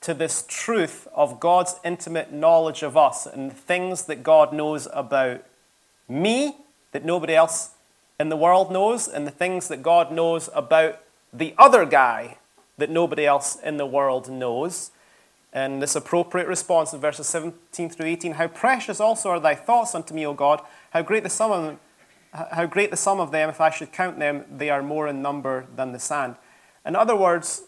to 0.00 0.14
this 0.14 0.44
truth 0.48 1.06
of 1.14 1.40
God's 1.40 1.74
intimate 1.84 2.32
knowledge 2.32 2.82
of 2.82 2.96
us 2.96 3.26
and 3.26 3.52
things 3.52 4.04
that 4.04 4.22
God 4.22 4.52
knows 4.52 4.88
about 4.92 5.44
me 6.08 6.56
that 6.92 7.04
nobody 7.04 7.34
else 7.34 7.72
in 8.18 8.28
the 8.28 8.36
world 8.36 8.70
knows, 8.70 9.08
and 9.08 9.26
the 9.26 9.30
things 9.30 9.68
that 9.68 9.82
God 9.82 10.12
knows 10.12 10.50
about 10.54 11.00
the 11.32 11.54
other 11.56 11.86
guy 11.86 12.36
that 12.80 12.90
nobody 12.90 13.24
else 13.24 13.56
in 13.56 13.76
the 13.76 13.86
world 13.86 14.28
knows. 14.28 14.90
And 15.52 15.82
this 15.82 15.96
appropriate 15.96 16.46
response 16.46 16.92
in 16.92 17.00
verses 17.00 17.26
17 17.28 17.90
through 17.90 18.06
18 18.06 18.32
How 18.32 18.48
precious 18.48 19.00
also 19.00 19.30
are 19.30 19.40
thy 19.40 19.54
thoughts 19.54 19.94
unto 19.94 20.14
me, 20.14 20.26
O 20.26 20.34
God! 20.34 20.62
How 20.90 21.02
great 21.02 21.22
the 21.22 21.30
sum 21.30 21.50
of 21.50 21.64
them, 21.64 21.80
how 22.32 22.66
great 22.66 22.90
the 22.90 22.96
sum 22.96 23.20
of 23.20 23.32
them, 23.32 23.48
if 23.48 23.60
I 23.60 23.70
should 23.70 23.92
count 23.92 24.18
them, 24.18 24.44
they 24.50 24.70
are 24.70 24.82
more 24.82 25.08
in 25.08 25.22
number 25.22 25.66
than 25.74 25.92
the 25.92 25.98
sand. 25.98 26.36
In 26.84 26.94
other 26.94 27.16
words, 27.16 27.62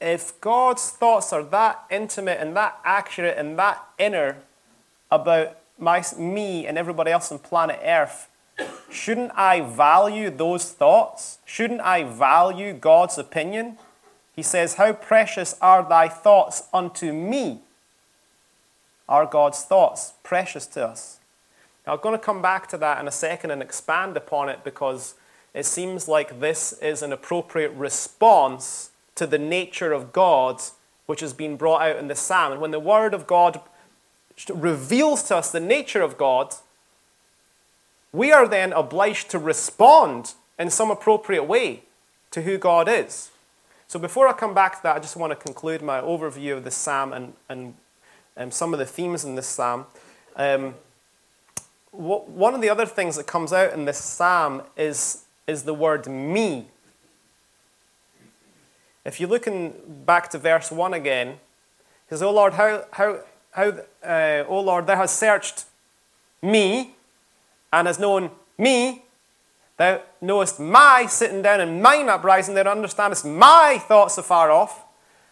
if 0.00 0.38
God's 0.40 0.90
thoughts 0.90 1.32
are 1.32 1.42
that 1.44 1.84
intimate 1.90 2.38
and 2.40 2.56
that 2.56 2.78
accurate 2.84 3.38
and 3.38 3.58
that 3.58 3.82
inner 3.98 4.38
about 5.10 5.58
my, 5.78 6.02
me 6.18 6.66
and 6.66 6.76
everybody 6.76 7.10
else 7.10 7.30
on 7.30 7.38
planet 7.38 7.78
Earth, 7.82 8.28
shouldn't 8.90 9.32
I 9.34 9.60
value 9.60 10.30
those 10.30 10.70
thoughts? 10.72 11.38
Shouldn't 11.44 11.80
I 11.80 12.04
value 12.04 12.72
God's 12.72 13.18
opinion? 13.18 13.78
He 14.36 14.42
says, 14.42 14.74
How 14.74 14.92
precious 14.92 15.56
are 15.60 15.82
thy 15.82 16.08
thoughts 16.08 16.68
unto 16.72 17.12
me? 17.12 17.62
Are 19.08 19.24
God's 19.24 19.62
thoughts 19.62 20.12
precious 20.22 20.66
to 20.68 20.86
us? 20.86 21.18
Now, 21.86 21.94
I'm 21.94 22.00
going 22.00 22.18
to 22.18 22.24
come 22.24 22.42
back 22.42 22.68
to 22.68 22.78
that 22.78 23.00
in 23.00 23.08
a 23.08 23.12
second 23.12 23.50
and 23.50 23.62
expand 23.62 24.16
upon 24.16 24.48
it 24.48 24.62
because 24.62 25.14
it 25.54 25.64
seems 25.64 26.06
like 26.06 26.40
this 26.40 26.72
is 26.74 27.02
an 27.02 27.12
appropriate 27.12 27.70
response 27.72 28.90
to 29.14 29.26
the 29.26 29.38
nature 29.38 29.92
of 29.92 30.12
God 30.12 30.60
which 31.06 31.20
has 31.20 31.32
been 31.32 31.56
brought 31.56 31.82
out 31.82 31.96
in 31.96 32.08
the 32.08 32.14
psalm. 32.14 32.52
And 32.52 32.60
when 32.60 32.72
the 32.72 32.80
Word 32.80 33.14
of 33.14 33.26
God 33.26 33.60
reveals 34.52 35.22
to 35.24 35.36
us 35.36 35.50
the 35.50 35.60
nature 35.60 36.02
of 36.02 36.18
God, 36.18 36.54
we 38.12 38.32
are 38.32 38.46
then 38.46 38.72
obliged 38.72 39.30
to 39.30 39.38
respond 39.38 40.34
in 40.58 40.68
some 40.68 40.90
appropriate 40.90 41.44
way 41.44 41.84
to 42.32 42.42
who 42.42 42.58
God 42.58 42.88
is. 42.88 43.30
So 43.88 43.98
before 43.98 44.26
I 44.26 44.32
come 44.32 44.52
back 44.52 44.76
to 44.76 44.82
that, 44.82 44.96
I 44.96 44.98
just 44.98 45.16
want 45.16 45.30
to 45.30 45.36
conclude 45.36 45.80
my 45.80 46.00
overview 46.00 46.56
of 46.56 46.64
the 46.64 46.70
psalm 46.70 47.12
and, 47.12 47.34
and 47.48 47.74
um, 48.36 48.50
some 48.50 48.72
of 48.72 48.78
the 48.78 48.86
themes 48.86 49.24
in 49.24 49.36
this 49.36 49.46
psalm. 49.46 49.86
Um, 50.34 50.74
what, 51.92 52.28
one 52.28 52.54
of 52.54 52.60
the 52.60 52.68
other 52.68 52.84
things 52.84 53.16
that 53.16 53.26
comes 53.26 53.52
out 53.52 53.72
in 53.72 53.84
this 53.84 53.98
psalm 53.98 54.62
is, 54.76 55.24
is 55.46 55.62
the 55.62 55.72
word 55.72 56.06
me. 56.08 56.66
If 59.04 59.20
you 59.20 59.28
look 59.28 59.46
in, 59.46 59.72
back 60.04 60.30
to 60.30 60.38
verse 60.38 60.72
1 60.72 60.92
again, 60.92 61.28
it 61.28 61.38
says, 62.10 62.22
O 62.22 62.32
Lord, 62.32 62.54
how, 62.54 62.84
how, 62.90 63.20
how, 63.52 63.72
uh, 64.04 64.44
O 64.48 64.60
Lord, 64.60 64.88
thou 64.88 64.96
hast 64.96 65.16
searched 65.16 65.64
me 66.42 66.96
and 67.72 67.86
has 67.86 68.00
known 68.00 68.30
me 68.58 69.05
Thou 69.76 70.00
knowest 70.20 70.58
my 70.58 71.06
sitting 71.06 71.42
down 71.42 71.60
and 71.60 71.82
mine 71.82 72.08
uprising, 72.08 72.54
thou 72.54 72.62
understandest 72.62 73.24
my 73.24 73.78
thoughts 73.86 74.16
afar 74.16 74.50
off. 74.50 74.84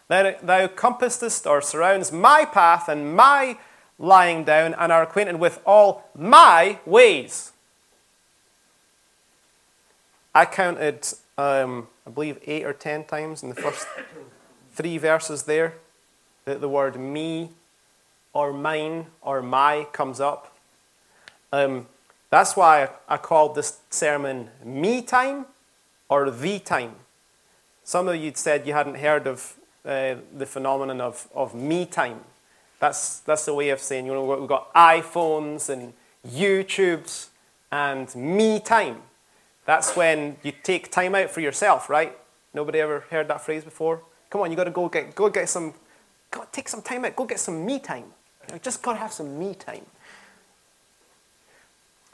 Thou, 0.07 0.35
thou 0.41 0.67
compassest 0.67 1.47
or 1.47 1.61
surrounds 1.61 2.11
my 2.11 2.45
path 2.45 2.87
and 2.87 3.15
my 3.15 3.57
lying 3.97 4.43
down, 4.43 4.73
and 4.75 4.91
are 4.91 5.03
acquainted 5.03 5.39
with 5.39 5.61
all 5.65 6.09
my 6.15 6.79
ways. 6.85 7.53
I 10.33 10.45
counted, 10.45 11.07
um, 11.37 11.87
I 12.05 12.09
believe, 12.09 12.39
eight 12.45 12.65
or 12.65 12.73
ten 12.73 13.05
times 13.05 13.41
in 13.41 13.49
the 13.49 13.55
first 13.55 13.87
three 14.73 14.97
verses 14.97 15.43
there 15.43 15.75
that 16.43 16.61
the 16.61 16.69
word 16.69 16.99
me 16.99 17.51
or 18.33 18.51
mine 18.51 19.07
or 19.21 19.41
my 19.41 19.87
comes 19.93 20.19
up. 20.19 20.55
Um, 21.53 21.87
that's 22.29 22.55
why 22.55 22.89
I 23.07 23.17
called 23.17 23.55
this 23.55 23.79
sermon 23.89 24.49
Me 24.63 25.01
Time 25.01 25.45
or 26.09 26.29
Thee 26.29 26.59
Time. 26.59 26.95
Some 27.83 28.07
of 28.07 28.15
you 28.15 28.31
said 28.33 28.65
you 28.65 28.73
hadn't 28.73 28.95
heard 28.95 29.27
of 29.27 29.55
uh, 29.85 30.15
the 30.35 30.45
phenomenon 30.45 30.99
of, 30.99 31.27
of 31.35 31.53
me 31.53 31.85
time. 31.85 32.21
That's, 32.79 33.19
that's 33.19 33.45
the 33.45 33.53
way 33.53 33.69
of 33.69 33.79
saying, 33.79 34.07
you 34.07 34.13
know, 34.13 34.23
we've 34.23 34.49
got 34.49 34.73
iPhones 34.73 35.69
and 35.69 35.93
YouTubes 36.27 37.27
and 37.71 38.13
me 38.15 38.59
time. 38.59 39.03
That's 39.65 39.95
when 39.95 40.37
you 40.41 40.51
take 40.63 40.91
time 40.91 41.13
out 41.13 41.29
for 41.29 41.41
yourself, 41.41 41.89
right? 41.89 42.17
Nobody 42.53 42.79
ever 42.79 43.01
heard 43.11 43.27
that 43.27 43.41
phrase 43.41 43.63
before? 43.63 44.01
Come 44.29 44.41
on, 44.41 44.49
you 44.49 44.57
got 44.57 44.65
to 44.65 44.71
go 44.71 44.89
get, 44.89 45.13
go 45.13 45.29
get 45.29 45.47
some, 45.47 45.73
go 46.31 46.45
take 46.51 46.67
some 46.67 46.81
time 46.81 47.05
out, 47.05 47.15
go 47.15 47.25
get 47.25 47.39
some 47.39 47.65
me 47.65 47.79
time. 47.79 48.05
You 48.51 48.59
just 48.59 48.81
got 48.81 48.93
to 48.93 48.99
have 48.99 49.13
some 49.13 49.37
me 49.37 49.53
time. 49.53 49.85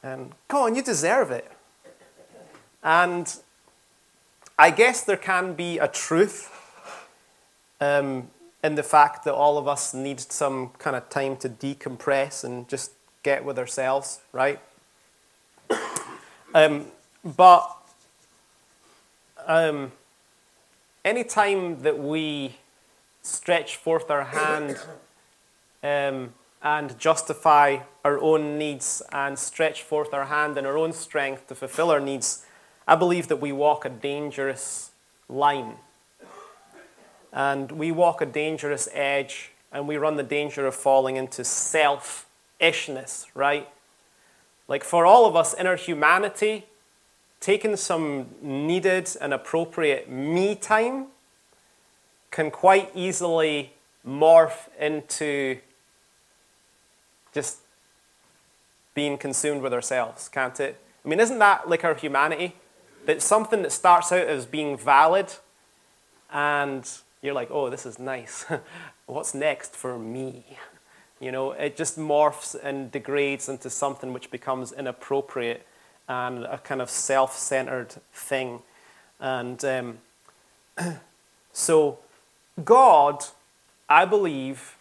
And 0.03 0.31
come 0.47 0.63
on, 0.63 0.75
you 0.75 0.81
deserve 0.81 1.31
it. 1.31 1.51
And 2.83 3.33
I 4.57 4.71
guess 4.71 5.03
there 5.03 5.17
can 5.17 5.53
be 5.53 5.77
a 5.77 5.87
truth 5.87 6.49
um, 7.79 8.29
in 8.63 8.75
the 8.75 8.83
fact 8.83 9.23
that 9.25 9.33
all 9.33 9.57
of 9.57 9.67
us 9.67 9.93
need 9.93 10.19
some 10.19 10.69
kind 10.79 10.95
of 10.95 11.09
time 11.09 11.37
to 11.37 11.49
decompress 11.49 12.43
and 12.43 12.67
just 12.67 12.91
get 13.23 13.45
with 13.45 13.59
ourselves, 13.59 14.21
right? 14.31 14.59
Um, 16.53 16.87
but 17.23 17.77
um, 19.45 19.91
any 21.05 21.23
time 21.23 21.81
that 21.83 21.97
we 21.97 22.55
stretch 23.21 23.77
forth 23.77 24.09
our 24.09 24.25
hand 24.25 24.77
um, 25.83 26.33
and 26.61 26.99
justify 26.99 27.79
our 28.03 28.19
own 28.19 28.57
needs 28.57 29.01
and 29.11 29.37
stretch 29.37 29.83
forth 29.83 30.13
our 30.13 30.25
hand 30.25 30.57
in 30.57 30.65
our 30.65 30.77
own 30.77 30.93
strength 30.93 31.47
to 31.47 31.55
fulfill 31.55 31.91
our 31.91 31.99
needs, 31.99 32.45
I 32.87 32.95
believe 32.95 33.27
that 33.27 33.37
we 33.37 33.51
walk 33.51 33.85
a 33.85 33.89
dangerous 33.89 34.91
line. 35.29 35.75
And 37.31 37.71
we 37.71 37.91
walk 37.91 38.21
a 38.21 38.25
dangerous 38.25 38.89
edge 38.93 39.51
and 39.71 39.87
we 39.87 39.97
run 39.97 40.17
the 40.17 40.23
danger 40.23 40.65
of 40.67 40.75
falling 40.75 41.15
into 41.15 41.43
selfishness, 41.43 43.27
right? 43.33 43.69
Like 44.67 44.83
for 44.83 45.05
all 45.05 45.25
of 45.25 45.35
us 45.35 45.53
in 45.53 45.67
our 45.67 45.77
humanity, 45.77 46.65
taking 47.39 47.75
some 47.75 48.27
needed 48.41 49.09
and 49.21 49.33
appropriate 49.33 50.09
me 50.09 50.55
time 50.55 51.07
can 52.31 52.51
quite 52.51 52.89
easily 52.95 53.73
morph 54.07 54.69
into 54.79 55.57
just 57.33 57.59
being 58.93 59.17
consumed 59.17 59.61
with 59.61 59.73
ourselves, 59.73 60.29
can't 60.29 60.59
it? 60.59 60.79
I 61.03 61.07
mean, 61.07 61.19
isn't 61.19 61.39
that 61.39 61.69
like 61.69 61.83
our 61.83 61.95
humanity? 61.95 62.55
That 63.05 63.21
something 63.21 63.63
that 63.63 63.71
starts 63.71 64.11
out 64.11 64.27
as 64.27 64.45
being 64.45 64.77
valid 64.77 65.33
and 66.31 66.89
you're 67.21 67.33
like, 67.33 67.49
oh, 67.51 67.69
this 67.69 67.85
is 67.85 67.99
nice. 67.99 68.45
What's 69.05 69.33
next 69.33 69.75
for 69.75 69.97
me? 69.97 70.43
You 71.19 71.31
know, 71.31 71.51
it 71.51 71.75
just 71.75 71.99
morphs 71.99 72.55
and 72.61 72.91
degrades 72.91 73.47
into 73.47 73.69
something 73.69 74.13
which 74.13 74.31
becomes 74.31 74.71
inappropriate 74.71 75.65
and 76.07 76.45
a 76.45 76.57
kind 76.57 76.81
of 76.81 76.89
self 76.89 77.37
centered 77.37 77.95
thing. 78.13 78.61
And 79.19 79.63
um, 79.63 79.97
so, 81.53 81.99
God, 82.63 83.23
I 83.87 84.05
believe, 84.05 84.77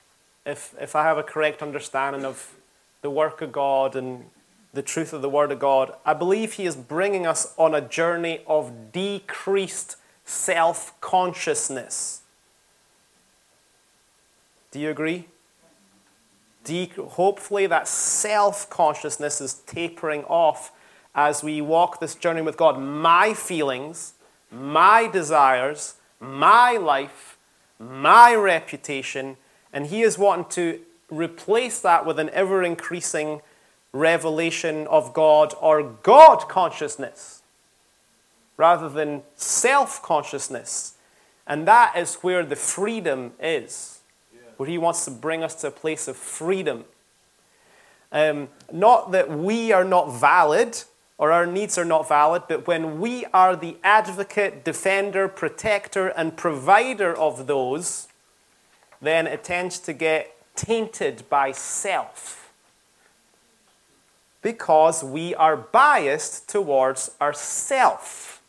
if, 0.47 0.75
if 0.81 0.97
I 0.97 1.03
have 1.03 1.19
a 1.19 1.23
correct 1.23 1.63
understanding 1.63 2.25
of 2.25 2.55
the 3.03 3.11
work 3.11 3.41
of 3.43 3.53
God 3.53 3.97
and 3.97 4.27
the 4.73 4.83
truth 4.83 5.13
of 5.13 5.23
the 5.23 5.29
Word 5.29 5.51
of 5.51 5.59
God, 5.59 5.95
I 6.05 6.15
believe 6.15 6.55
He 6.55 6.67
is 6.67 6.77
bringing 6.77 7.27
us 7.27 7.55
on 7.57 7.75
a 7.75 7.81
journey 7.81 8.43
of 8.47 8.93
decreased 8.93 9.97
self 10.25 10.99
consciousness. 11.01 12.23
Do 14.71 14.79
you 14.79 14.91
agree? 14.91 15.27
De- 16.65 16.87
hopefully, 16.87 17.67
that 17.67 17.89
self 17.89 18.71
consciousness 18.71 19.41
is 19.41 19.55
tapering 19.55 20.25
off 20.25 20.73
as 21.15 21.43
we 21.43 21.61
walk 21.61 21.99
this 21.99 22.15
journey 22.15 22.43
with 22.43 22.57
God. 22.57 22.79
My 22.79 23.35
feelings, 23.35 24.15
my 24.53 25.09
desires, 25.09 25.95
my 26.21 26.73
life, 26.73 27.37
my 27.81 28.35
reputation, 28.35 29.37
and 29.73 29.87
He 29.87 30.03
is 30.03 30.17
wanting 30.19 30.51
to 30.51 30.81
replace 31.11 31.81
that 31.81 32.07
with 32.07 32.19
an 32.19 32.31
ever 32.31 32.63
increasing 32.63 33.41
revelation 33.93 34.87
of 34.87 35.13
God 35.13 35.55
or 35.61 35.83
God 35.83 36.49
consciousness 36.49 37.43
rather 38.57 38.89
than 38.89 39.23
self 39.37 40.03
consciousness. 40.03 40.95
And 41.47 41.67
that 41.67 41.97
is 41.97 42.17
where 42.17 42.45
the 42.45 42.57
freedom 42.57 43.33
is, 43.41 44.01
where 44.57 44.69
He 44.69 44.79
wants 44.79 45.05
to 45.07 45.11
bring 45.11 45.43
us 45.43 45.55
to 45.63 45.69
a 45.69 45.71
place 45.71 46.07
of 46.07 46.17
freedom. 46.17 46.85
Um, 48.13 48.49
not 48.73 49.13
that 49.13 49.31
we 49.31 49.73
are 49.73 49.85
not 49.85 50.13
valid 50.13 50.83
or 51.17 51.33
our 51.33 51.47
needs 51.47 51.77
are 51.77 51.85
not 51.85 52.09
valid, 52.09 52.43
but 52.49 52.67
when 52.67 52.99
we 53.01 53.27
are 53.27 53.55
the 53.55 53.77
advocate, 53.85 54.65
defender, 54.65 55.29
protector, 55.29 56.09
and 56.09 56.37
provider 56.37 57.15
of 57.15 57.47
those, 57.47 58.09
then 59.03 59.27
it 59.27 59.45
tends 59.45 59.79
to 59.81 59.93
get 59.93 60.35
tainted 60.55 61.29
by 61.29 61.53
self 61.53 62.41
because 64.43 65.05
we 65.05 65.35
are 65.35 65.57
biased 65.57 66.49
towards 66.49 67.11
ourself. 67.21 68.43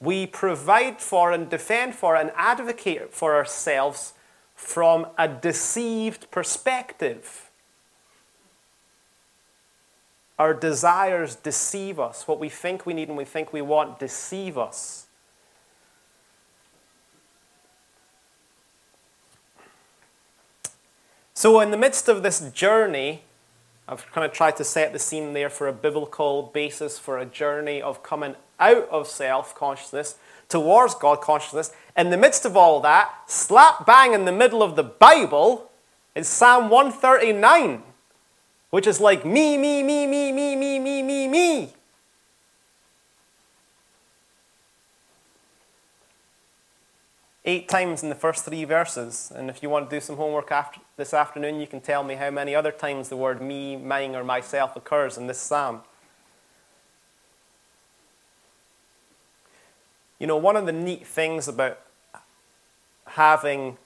We 0.00 0.26
provide 0.26 1.00
for 1.00 1.32
and 1.32 1.48
defend 1.48 1.94
for 1.94 2.16
and 2.16 2.30
advocate 2.34 3.12
for 3.12 3.34
ourselves 3.34 4.14
from 4.54 5.06
a 5.18 5.28
deceived 5.28 6.30
perspective. 6.30 7.50
Our 10.38 10.54
desires 10.54 11.36
deceive 11.36 12.00
us. 12.00 12.26
What 12.26 12.40
we 12.40 12.48
think 12.48 12.86
we 12.86 12.94
need 12.94 13.08
and 13.08 13.16
we 13.16 13.24
think 13.26 13.52
we 13.52 13.60
want 13.60 13.98
deceive 13.98 14.56
us. 14.56 15.06
So, 21.40 21.58
in 21.60 21.70
the 21.70 21.78
midst 21.78 22.10
of 22.10 22.22
this 22.22 22.40
journey, 22.50 23.22
I've 23.88 24.04
kind 24.12 24.26
of 24.26 24.32
tried 24.32 24.56
to 24.56 24.62
set 24.62 24.92
the 24.92 24.98
scene 24.98 25.32
there 25.32 25.48
for 25.48 25.68
a 25.68 25.72
biblical 25.72 26.42
basis 26.42 26.98
for 26.98 27.18
a 27.18 27.24
journey 27.24 27.80
of 27.80 28.02
coming 28.02 28.34
out 28.58 28.86
of 28.90 29.08
self 29.08 29.54
consciousness 29.54 30.16
towards 30.50 30.94
God 30.96 31.22
consciousness. 31.22 31.72
In 31.96 32.10
the 32.10 32.18
midst 32.18 32.44
of 32.44 32.58
all 32.58 32.80
that, 32.80 33.10
slap 33.26 33.86
bang 33.86 34.12
in 34.12 34.26
the 34.26 34.32
middle 34.32 34.62
of 34.62 34.76
the 34.76 34.82
Bible 34.82 35.70
is 36.14 36.28
Psalm 36.28 36.68
139, 36.68 37.84
which 38.68 38.86
is 38.86 39.00
like 39.00 39.24
me, 39.24 39.56
me, 39.56 39.82
me, 39.82 40.06
me, 40.06 40.32
me, 40.32 40.54
me, 40.54 40.78
me, 40.78 41.02
me, 41.02 41.26
me. 41.26 41.72
Eight 47.44 47.68
times 47.68 48.02
in 48.02 48.08
the 48.08 48.14
first 48.14 48.44
three 48.44 48.64
verses. 48.64 49.32
And 49.34 49.48
if 49.48 49.62
you 49.62 49.70
want 49.70 49.88
to 49.88 49.96
do 49.96 50.00
some 50.00 50.16
homework 50.16 50.52
after 50.52 50.80
this 50.96 51.14
afternoon, 51.14 51.60
you 51.60 51.66
can 51.66 51.80
tell 51.80 52.04
me 52.04 52.14
how 52.14 52.30
many 52.30 52.54
other 52.54 52.72
times 52.72 53.08
the 53.08 53.16
word 53.16 53.40
me, 53.40 53.76
mine, 53.76 54.14
or 54.14 54.24
myself 54.24 54.76
occurs 54.76 55.16
in 55.16 55.26
this 55.26 55.38
psalm. 55.38 55.82
You 60.18 60.26
know, 60.26 60.36
one 60.36 60.56
of 60.56 60.66
the 60.66 60.72
neat 60.72 61.06
things 61.06 61.48
about 61.48 61.80
having, 63.06 63.78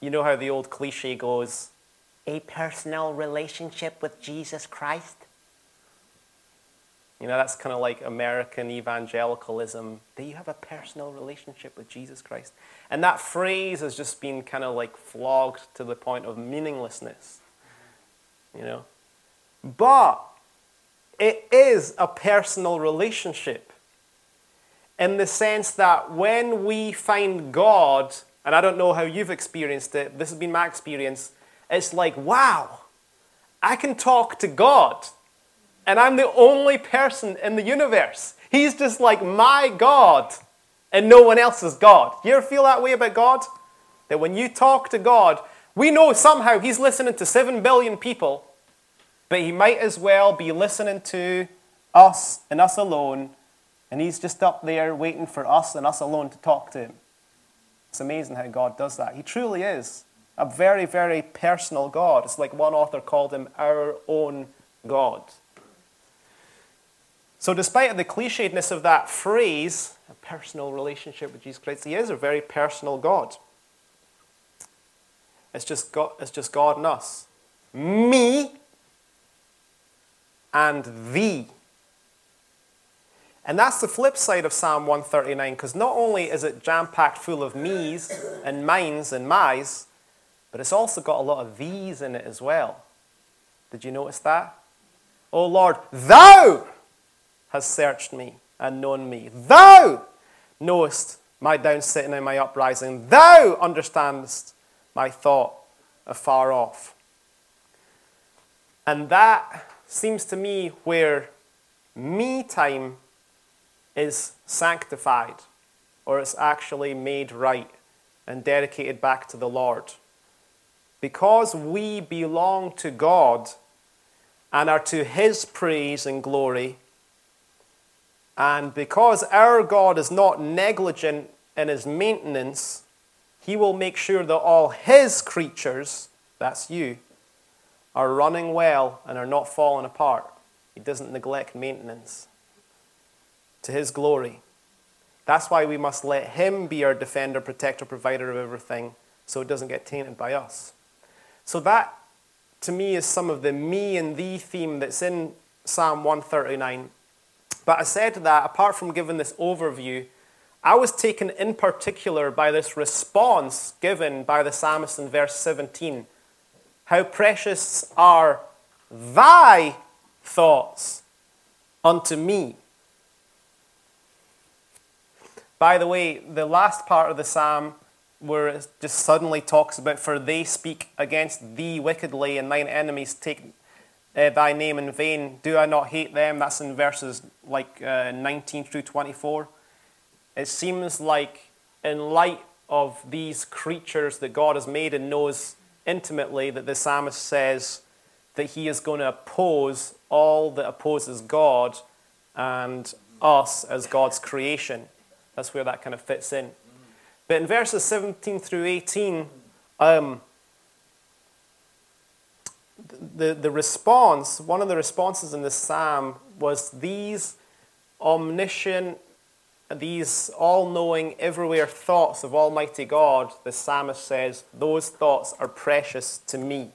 you 0.00 0.08
know 0.08 0.22
how 0.22 0.36
the 0.36 0.48
old 0.48 0.70
cliche 0.70 1.16
goes, 1.16 1.70
a 2.28 2.40
personal 2.40 3.12
relationship 3.12 4.00
with 4.00 4.20
Jesus 4.20 4.66
Christ? 4.66 5.16
You 7.20 7.28
know, 7.28 7.36
that's 7.36 7.54
kind 7.54 7.72
of 7.72 7.80
like 7.80 8.04
American 8.04 8.70
evangelicalism. 8.70 10.00
Do 10.16 10.22
you 10.22 10.34
have 10.34 10.48
a 10.48 10.54
personal 10.54 11.12
relationship 11.12 11.76
with 11.76 11.88
Jesus 11.88 12.20
Christ? 12.20 12.52
And 12.90 13.02
that 13.04 13.20
phrase 13.20 13.80
has 13.80 13.96
just 13.96 14.20
been 14.20 14.42
kind 14.42 14.64
of 14.64 14.74
like 14.74 14.96
flogged 14.96 15.62
to 15.74 15.84
the 15.84 15.94
point 15.94 16.26
of 16.26 16.36
meaninglessness. 16.36 17.40
You 18.56 18.62
know? 18.62 18.84
But 19.62 20.22
it 21.18 21.46
is 21.52 21.94
a 21.98 22.08
personal 22.08 22.80
relationship 22.80 23.72
in 24.98 25.16
the 25.16 25.26
sense 25.26 25.70
that 25.72 26.12
when 26.12 26.64
we 26.64 26.92
find 26.92 27.52
God, 27.52 28.14
and 28.44 28.54
I 28.54 28.60
don't 28.60 28.78
know 28.78 28.92
how 28.92 29.02
you've 29.02 29.30
experienced 29.30 29.94
it, 29.94 30.18
this 30.18 30.30
has 30.30 30.38
been 30.38 30.52
my 30.52 30.66
experience, 30.66 31.32
it's 31.70 31.94
like, 31.94 32.16
wow, 32.16 32.80
I 33.62 33.76
can 33.76 33.94
talk 33.94 34.38
to 34.40 34.48
God 34.48 35.06
and 35.86 35.98
I'm 35.98 36.16
the 36.16 36.32
only 36.32 36.78
person 36.78 37.36
in 37.42 37.56
the 37.56 37.62
universe. 37.62 38.34
He's 38.50 38.74
just 38.74 39.00
like 39.00 39.24
my 39.24 39.68
God, 39.68 40.32
and 40.92 41.08
no 41.08 41.22
one 41.22 41.38
else 41.38 41.62
is 41.62 41.74
God. 41.74 42.14
You 42.24 42.34
ever 42.34 42.46
feel 42.46 42.62
that 42.64 42.82
way 42.82 42.92
about 42.92 43.14
God? 43.14 43.40
That 44.08 44.20
when 44.20 44.36
you 44.36 44.48
talk 44.48 44.90
to 44.90 44.98
God, 44.98 45.40
we 45.74 45.90
know 45.90 46.12
somehow 46.12 46.58
He's 46.58 46.78
listening 46.78 47.14
to 47.14 47.26
7 47.26 47.62
billion 47.62 47.96
people, 47.96 48.44
but 49.28 49.40
He 49.40 49.52
might 49.52 49.78
as 49.78 49.98
well 49.98 50.32
be 50.32 50.52
listening 50.52 51.00
to 51.02 51.48
us 51.92 52.40
and 52.50 52.60
us 52.60 52.76
alone, 52.76 53.30
and 53.90 54.00
He's 54.00 54.18
just 54.18 54.42
up 54.42 54.62
there 54.62 54.94
waiting 54.94 55.26
for 55.26 55.46
us 55.46 55.74
and 55.74 55.86
us 55.86 56.00
alone 56.00 56.30
to 56.30 56.38
talk 56.38 56.70
to 56.72 56.78
Him. 56.78 56.92
It's 57.90 58.00
amazing 58.00 58.36
how 58.36 58.48
God 58.48 58.76
does 58.76 58.96
that. 58.96 59.14
He 59.14 59.22
truly 59.22 59.62
is 59.62 60.04
a 60.36 60.44
very, 60.44 60.86
very 60.86 61.22
personal 61.22 61.88
God. 61.88 62.24
It's 62.24 62.38
like 62.38 62.52
one 62.52 62.74
author 62.74 63.00
called 63.00 63.32
Him 63.32 63.48
our 63.56 63.96
own 64.08 64.48
God. 64.86 65.22
So, 67.44 67.52
despite 67.52 67.94
the 67.98 68.06
clichédness 68.06 68.72
of 68.72 68.82
that 68.84 69.10
phrase, 69.10 69.98
a 70.08 70.14
personal 70.26 70.72
relationship 70.72 71.30
with 71.30 71.42
Jesus 71.42 71.62
Christ, 71.62 71.84
He 71.84 71.94
is 71.94 72.08
a 72.08 72.16
very 72.16 72.40
personal 72.40 72.96
God. 72.96 73.36
It's 75.52 75.66
just 75.66 75.92
God, 75.92 76.12
it's 76.18 76.30
just 76.30 76.54
God 76.54 76.78
and 76.78 76.86
us. 76.86 77.26
Me 77.74 78.52
and 80.54 81.12
thee. 81.12 81.48
And 83.44 83.58
that's 83.58 83.78
the 83.78 83.88
flip 83.88 84.16
side 84.16 84.46
of 84.46 84.54
Psalm 84.54 84.86
139, 84.86 85.52
because 85.52 85.74
not 85.74 85.94
only 85.94 86.30
is 86.30 86.44
it 86.44 86.62
jam 86.62 86.86
packed 86.86 87.18
full 87.18 87.42
of 87.42 87.54
me's 87.54 88.10
and 88.42 88.64
mines 88.64 89.12
and 89.12 89.28
my's, 89.28 89.86
but 90.50 90.62
it's 90.62 90.72
also 90.72 91.02
got 91.02 91.20
a 91.20 91.22
lot 91.22 91.44
of 91.44 91.58
these 91.58 92.00
in 92.00 92.14
it 92.14 92.24
as 92.24 92.40
well. 92.40 92.84
Did 93.70 93.84
you 93.84 93.92
notice 93.92 94.20
that? 94.20 94.56
Oh 95.30 95.44
Lord, 95.44 95.76
thou 95.92 96.68
has 97.54 97.64
searched 97.64 98.12
me 98.12 98.34
and 98.58 98.80
known 98.80 99.08
me. 99.08 99.30
Thou 99.32 100.02
knowest 100.58 101.20
my 101.38 101.56
down 101.56 101.80
sitting 101.82 102.12
and 102.12 102.24
my 102.24 102.36
uprising. 102.36 103.08
Thou 103.08 103.56
understandest 103.60 104.54
my 104.92 105.08
thought 105.08 105.52
afar 106.04 106.50
off. 106.50 106.96
And 108.84 109.08
that 109.08 109.70
seems 109.86 110.24
to 110.26 110.36
me 110.36 110.72
where 110.82 111.30
me 111.94 112.42
time 112.42 112.96
is 113.94 114.32
sanctified, 114.46 115.36
or 116.04 116.18
it's 116.18 116.36
actually 116.36 116.92
made 116.92 117.30
right 117.30 117.70
and 118.26 118.42
dedicated 118.42 119.00
back 119.00 119.28
to 119.28 119.36
the 119.36 119.48
Lord. 119.48 119.92
Because 121.00 121.54
we 121.54 122.00
belong 122.00 122.72
to 122.78 122.90
God 122.90 123.50
and 124.52 124.68
are 124.68 124.80
to 124.80 125.04
His 125.04 125.44
praise 125.44 126.04
and 126.04 126.20
glory, 126.20 126.78
and 128.36 128.74
because 128.74 129.22
our 129.24 129.62
God 129.62 129.98
is 129.98 130.10
not 130.10 130.40
negligent 130.40 131.30
in 131.56 131.68
his 131.68 131.86
maintenance, 131.86 132.82
he 133.40 133.56
will 133.56 133.72
make 133.72 133.96
sure 133.96 134.24
that 134.24 134.34
all 134.34 134.70
his 134.70 135.22
creatures, 135.22 136.08
that's 136.38 136.70
you, 136.70 136.98
are 137.94 138.12
running 138.12 138.52
well 138.52 139.00
and 139.06 139.16
are 139.16 139.26
not 139.26 139.48
falling 139.48 139.86
apart. 139.86 140.24
He 140.74 140.80
doesn't 140.80 141.12
neglect 141.12 141.54
maintenance 141.54 142.26
to 143.62 143.72
his 143.72 143.90
glory. 143.90 144.40
That's 145.26 145.48
why 145.48 145.64
we 145.64 145.76
must 145.76 146.04
let 146.04 146.30
him 146.30 146.66
be 146.66 146.84
our 146.84 146.94
defender, 146.94 147.40
protector, 147.40 147.84
provider 147.84 148.30
of 148.30 148.36
everything 148.36 148.94
so 149.26 149.40
it 149.40 149.48
doesn't 149.48 149.68
get 149.68 149.86
tainted 149.86 150.16
by 150.16 150.32
us. 150.32 150.72
So 151.44 151.60
that 151.60 151.96
to 152.62 152.72
me 152.72 152.96
is 152.96 153.06
some 153.06 153.30
of 153.30 153.42
the 153.42 153.52
me 153.52 153.96
and 153.96 154.16
thee 154.16 154.38
theme 154.38 154.80
that's 154.80 155.02
in 155.02 155.32
Psalm 155.64 156.04
139. 156.04 156.90
But 157.64 157.80
I 157.80 157.82
said 157.82 158.14
that 158.14 158.44
apart 158.44 158.76
from 158.76 158.92
giving 158.92 159.16
this 159.16 159.32
overview, 159.34 160.06
I 160.62 160.74
was 160.74 160.92
taken 160.92 161.30
in 161.30 161.54
particular 161.54 162.30
by 162.30 162.50
this 162.50 162.76
response 162.76 163.74
given 163.80 164.24
by 164.24 164.42
the 164.42 164.52
psalmist 164.52 164.98
in 164.98 165.08
verse 165.08 165.34
17. 165.34 166.06
How 166.86 167.04
precious 167.04 167.92
are 167.96 168.40
thy 168.90 169.76
thoughts 170.22 171.02
unto 171.84 172.16
me. 172.16 172.56
By 175.58 175.78
the 175.78 175.86
way, 175.86 176.18
the 176.18 176.46
last 176.46 176.86
part 176.86 177.10
of 177.10 177.16
the 177.16 177.24
psalm 177.24 177.74
where 178.18 178.48
it 178.48 178.68
just 178.80 178.98
suddenly 178.98 179.40
talks 179.40 179.78
about, 179.78 179.98
For 179.98 180.18
they 180.18 180.44
speak 180.44 180.88
against 180.96 181.56
thee 181.56 181.78
wickedly, 181.78 182.38
and 182.38 182.50
thine 182.50 182.66
enemies 182.66 183.12
take 183.14 183.52
uh, 184.16 184.30
thy 184.30 184.52
name 184.52 184.78
in 184.78 184.90
vain. 184.92 185.40
Do 185.42 185.56
I 185.56 185.66
not 185.66 185.88
hate 185.88 186.14
them? 186.14 186.38
That's 186.38 186.60
in 186.60 186.76
verses 186.76 187.22
like 187.46 187.82
uh, 187.82 188.12
19 188.12 188.64
through 188.64 188.82
24. 188.82 189.48
It 190.36 190.48
seems 190.48 191.00
like, 191.00 191.50
in 191.82 191.98
light 191.98 192.40
of 192.68 192.98
these 193.08 193.44
creatures 193.44 194.18
that 194.18 194.32
God 194.32 194.56
has 194.56 194.66
made 194.66 194.94
and 194.94 195.10
knows 195.10 195.56
intimately, 195.86 196.50
that 196.50 196.66
the 196.66 196.74
psalmist 196.74 197.22
says 197.22 197.82
that 198.34 198.50
he 198.50 198.68
is 198.68 198.80
going 198.80 199.00
to 199.00 199.08
oppose 199.08 199.94
all 200.08 200.50
that 200.52 200.66
opposes 200.66 201.20
God 201.20 201.78
and 202.34 202.92
us 203.22 203.64
as 203.64 203.86
God's 203.86 204.18
creation. 204.18 204.88
That's 205.36 205.54
where 205.54 205.64
that 205.64 205.82
kind 205.82 205.94
of 205.94 206.00
fits 206.00 206.32
in. 206.32 206.50
But 207.26 207.40
in 207.40 207.46
verses 207.46 207.84
17 207.84 208.38
through 208.38 208.64
18, 208.64 209.28
um, 209.80 210.20
the, 213.16 213.34
the 213.34 213.50
response, 213.50 214.40
one 214.40 214.60
of 214.60 214.68
the 214.68 214.76
responses 214.76 215.32
in 215.32 215.42
the 215.42 215.50
psalm 215.50 216.16
was 216.38 216.70
these 216.70 217.36
omniscient, 218.00 218.98
these 219.74 220.30
all 220.36 220.68
knowing, 220.68 221.14
everywhere 221.18 221.66
thoughts 221.66 222.24
of 222.24 222.34
Almighty 222.34 222.84
God. 222.84 223.32
The 223.44 223.52
psalmist 223.52 224.04
says, 224.04 224.44
Those 224.52 224.88
thoughts 224.88 225.34
are 225.38 225.48
precious 225.48 226.18
to 226.26 226.38
me. 226.38 226.70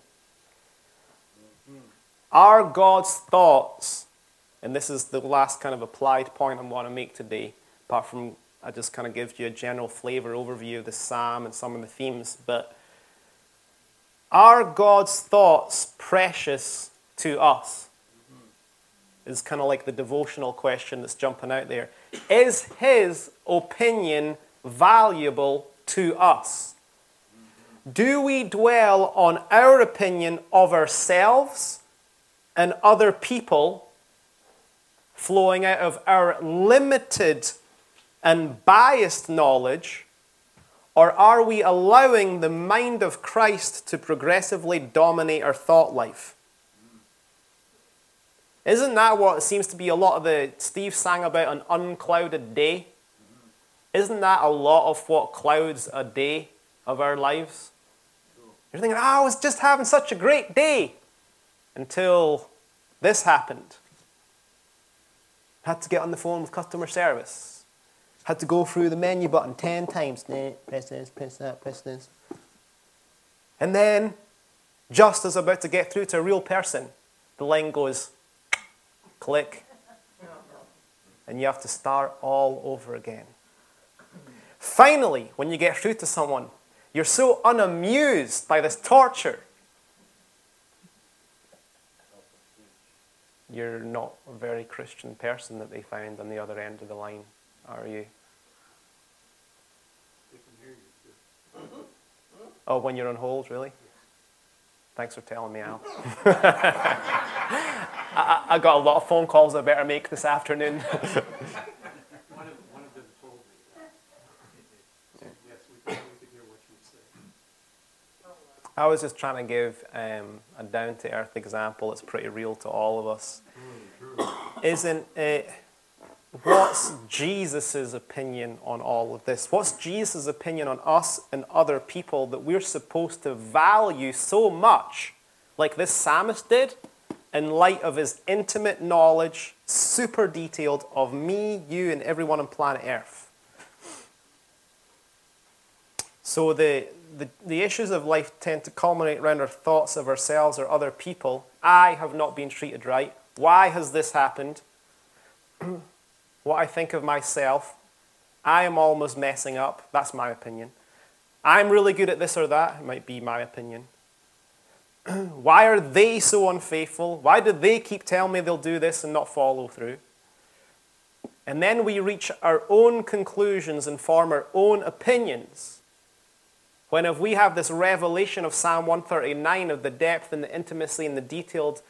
Are 2.31 2.63
God's 2.63 3.15
thoughts, 3.15 4.05
and 4.62 4.75
this 4.75 4.89
is 4.89 5.05
the 5.05 5.19
last 5.19 5.59
kind 5.59 5.73
of 5.73 5.81
applied 5.81 6.33
point 6.35 6.59
I 6.59 6.63
want 6.63 6.88
to 6.88 6.93
make 6.93 7.15
today, 7.15 7.53
apart 7.88 8.05
from 8.05 8.35
I 8.62 8.71
just 8.71 8.93
kind 8.93 9.07
of 9.07 9.13
give 9.13 9.39
you 9.39 9.47
a 9.47 9.49
general 9.49 9.88
flavor 9.88 10.33
overview 10.33 10.79
of 10.79 10.85
the 10.85 10.91
psalm 10.91 11.45
and 11.45 11.53
some 11.53 11.75
of 11.75 11.81
the 11.81 11.88
themes, 11.88 12.38
but 12.45 12.75
are 14.31 14.63
God's 14.63 15.19
thoughts 15.19 15.93
precious 15.97 16.91
to 17.17 17.39
us? 17.39 17.89
Is 19.25 19.41
kind 19.41 19.61
of 19.61 19.67
like 19.67 19.85
the 19.85 19.91
devotional 19.91 20.53
question 20.53 21.01
that's 21.01 21.15
jumping 21.15 21.51
out 21.51 21.67
there. 21.67 21.89
Is 22.29 22.63
his 22.79 23.31
opinion 23.45 24.37
valuable 24.65 25.67
to 25.87 26.15
us? 26.17 26.75
Do 27.91 28.21
we 28.21 28.43
dwell 28.43 29.13
on 29.15 29.41
our 29.51 29.81
opinion 29.81 30.39
of 30.51 30.73
ourselves 30.73 31.79
and 32.55 32.73
other 32.83 33.11
people 33.11 33.87
flowing 35.15 35.65
out 35.65 35.79
of 35.79 36.01
our 36.07 36.41
limited 36.41 37.51
and 38.23 38.63
biased 38.65 39.29
knowledge? 39.29 40.05
Or 40.95 41.12
are 41.13 41.43
we 41.43 41.62
allowing 41.62 42.41
the 42.41 42.49
mind 42.49 43.04
of 43.04 43.21
Christ 43.21 43.88
to 43.88 43.97
progressively 43.97 44.80
dominate 44.80 45.43
our 45.43 45.54
thought 45.54 45.93
life? 45.93 46.36
Isn't 48.65 48.95
that 48.95 49.17
what 49.17 49.41
seems 49.41 49.67
to 49.67 49.75
be 49.75 49.88
a 49.88 49.95
lot 49.95 50.17
of 50.17 50.23
the 50.23 50.52
Steve 50.58 50.93
sang 50.93 51.23
about 51.23 51.52
an 51.56 51.63
unclouded 51.69 52.54
day? 52.54 52.88
Isn't 53.93 54.19
that 54.19 54.41
a 54.41 54.49
lot 54.49 54.89
of 54.89 55.08
what 55.08 55.32
clouds 55.32 55.89
a 55.93 56.04
day 56.04 56.49
of 56.86 56.99
our 57.02 57.17
lives? 57.17 57.71
You're 58.71 58.82
thinking, 58.82 58.97
oh, 58.97 59.04
I 59.04 59.21
was 59.21 59.39
just 59.39 59.60
having 59.60 59.86
such 59.86 60.12
a 60.12 60.15
great 60.15 60.54
day 60.54 60.95
until 61.75 62.49
this 63.02 63.23
happened. 63.23 63.78
Had 65.63 65.82
to 65.82 65.89
get 65.89 66.02
on 66.02 66.12
the 66.12 66.17
phone 66.17 66.41
with 66.41 66.52
customer 66.52 66.88
service 66.88 67.59
had 68.23 68.39
to 68.39 68.45
go 68.45 68.65
through 68.65 68.89
the 68.89 68.95
menu 68.95 69.27
button 69.27 69.55
10 69.55 69.88
times. 69.88 70.23
Press 70.23 70.89
this, 70.89 71.10
press 71.10 71.38
that, 71.38 71.62
press 71.62 71.82
this. 71.82 72.10
And 73.60 73.73
then, 73.73 74.13
just 74.91 75.25
as 75.25 75.36
about 75.36 75.62
to 75.62 75.67
get 75.67 75.91
through 75.91 76.05
to 76.08 76.17
a 76.17 76.21
real 76.21 76.41
person, 76.41 76.89
the 77.38 77.45
line 77.45 77.71
goes 77.71 78.12
click. 79.19 79.65
And 81.27 81.39
you 81.39 81.45
have 81.45 81.62
to 81.62 81.67
start 81.67 82.13
all 82.21 82.62
over 82.63 82.95
again. 82.95 83.25
Finally, 84.58 85.32
when 85.36 85.51
you 85.51 85.58
get 85.58 85.77
through 85.77 85.93
to 85.95 86.05
someone, 86.05 86.47
you're 86.93 87.05
so 87.05 87.39
unamused 87.45 88.47
by 88.47 88.62
this 88.62 88.75
torture. 88.75 89.39
You're 93.51 93.79
not 93.79 94.13
a 94.27 94.34
very 94.38 94.63
Christian 94.63 95.15
person 95.15 95.60
that 95.60 95.71
they 95.71 95.82
find 95.82 96.19
on 96.19 96.29
the 96.29 96.38
other 96.39 96.60
end 96.60 96.82
of 96.82 96.88
the 96.88 96.95
line, 96.95 97.23
are 97.77 97.88
you? 97.88 98.05
Oh, 102.67 102.77
when 102.77 102.95
you're 102.95 103.08
on 103.08 103.15
hold, 103.15 103.49
really? 103.49 103.71
Thanks 104.95 105.15
for 105.15 105.21
telling 105.21 105.53
me, 105.53 105.62
Al. 105.62 105.82
I, 106.25 108.43
I, 108.49 108.60
got 108.60 108.75
a 108.75 108.79
lot 108.79 108.97
of 108.97 109.08
phone 109.08 109.25
calls 109.27 109.55
I 109.55 109.62
better 109.62 109.86
make 109.86 110.10
this 110.10 110.25
afternoon. 110.25 110.79
one, 110.84 110.86
of, 110.86 111.15
one 111.15 111.23
of 112.84 112.93
them 112.93 113.05
told 113.21 113.39
me 113.39 113.45
that. 113.75 113.93
yes, 115.47 115.58
we 115.69 115.75
could, 115.86 115.88
we 115.88 115.93
could 116.19 116.29
hear 116.32 116.41
what 116.47 116.60
you 116.67 116.75
would 116.75 116.86
say. 116.86 116.97
I 118.77 118.88
was 118.88 118.99
just 119.01 119.15
trying 119.17 119.38
to 119.38 119.43
give 119.47 119.84
um, 119.93 120.41
a 120.58 120.63
down 120.63 120.95
to 120.97 121.10
earth 121.12 121.38
example 121.38 121.89
that's 121.89 122.01
pretty 122.01 122.27
real 122.27 122.55
to 122.55 122.67
all 122.67 122.99
of 122.99 123.08
us. 123.08 123.41
Mm, 124.17 124.63
Isn't 124.63 125.05
it? 125.15 125.49
What's 126.43 126.93
Jesus' 127.07 127.93
opinion 127.93 128.59
on 128.63 128.81
all 128.81 129.15
of 129.15 129.25
this? 129.25 129.51
What's 129.51 129.71
Jesus' 129.73 130.27
opinion 130.27 130.67
on 130.67 130.79
us 130.85 131.21
and 131.31 131.43
other 131.49 131.79
people 131.79 132.27
that 132.27 132.43
we're 132.43 132.61
supposed 132.61 133.23
to 133.23 133.33
value 133.33 134.13
so 134.13 134.49
much, 134.49 135.13
like 135.57 135.75
this 135.75 135.91
psalmist 135.91 136.49
did, 136.49 136.75
in 137.33 137.49
light 137.49 137.81
of 137.81 137.95
his 137.95 138.21
intimate 138.27 138.81
knowledge, 138.81 139.55
super 139.65 140.27
detailed, 140.27 140.85
of 140.95 141.13
me, 141.13 141.63
you, 141.69 141.91
and 141.91 142.01
everyone 142.03 142.39
on 142.39 142.47
planet 142.47 142.83
Earth? 142.85 143.29
So 146.21 146.53
the, 146.53 146.87
the, 147.17 147.27
the 147.43 147.61
issues 147.61 147.89
of 147.89 148.05
life 148.05 148.31
tend 148.39 148.63
to 148.65 148.71
culminate 148.71 149.17
around 149.17 149.41
our 149.41 149.47
thoughts 149.47 149.97
of 149.97 150.07
ourselves 150.07 150.59
or 150.59 150.69
other 150.69 150.91
people. 150.91 151.47
I 151.63 151.95
have 151.95 152.13
not 152.13 152.35
been 152.35 152.49
treated 152.49 152.85
right. 152.85 153.15
Why 153.35 153.69
has 153.69 153.93
this 153.93 154.11
happened? 154.11 154.61
what 156.43 156.58
I 156.58 156.65
think 156.65 156.93
of 156.93 157.04
myself. 157.04 157.75
I 158.43 158.63
am 158.63 158.78
almost 158.78 159.17
messing 159.17 159.58
up. 159.58 159.89
That's 159.91 160.13
my 160.13 160.30
opinion. 160.30 160.71
I'm 161.43 161.69
really 161.69 161.93
good 161.93 162.10
at 162.10 162.19
this 162.19 162.38
or 162.38 162.47
that. 162.47 162.82
It 162.82 162.86
might 162.86 163.06
be 163.06 163.19
my 163.19 163.39
opinion. 163.39 163.88
Why 165.06 165.65
are 165.65 165.80
they 165.80 166.19
so 166.19 166.49
unfaithful? 166.49 167.19
Why 167.19 167.39
do 167.39 167.52
they 167.52 167.80
keep 167.80 168.04
telling 168.04 168.32
me 168.32 168.41
they'll 168.41 168.58
do 168.58 168.80
this 168.80 169.04
and 169.04 169.13
not 169.13 169.28
follow 169.28 169.67
through? 169.67 169.97
And 171.45 171.63
then 171.63 171.84
we 171.84 171.99
reach 171.99 172.32
our 172.43 172.63
own 172.69 173.04
conclusions 173.04 173.88
and 173.88 173.99
form 173.99 174.32
our 174.32 174.47
own 174.54 174.84
opinions. 174.84 175.82
When 176.89 177.06
if 177.06 177.19
we 177.19 177.34
have 177.34 177.56
this 177.56 177.71
revelation 177.71 178.45
of 178.45 178.54
Psalm 178.54 178.86
139 178.86 179.71
of 179.71 179.84
the 179.84 179.89
depth 179.89 180.34
and 180.34 180.43
the 180.43 180.56
intimacy 180.56 181.06
and 181.06 181.17
the 181.17 181.21
detailed 181.21 181.82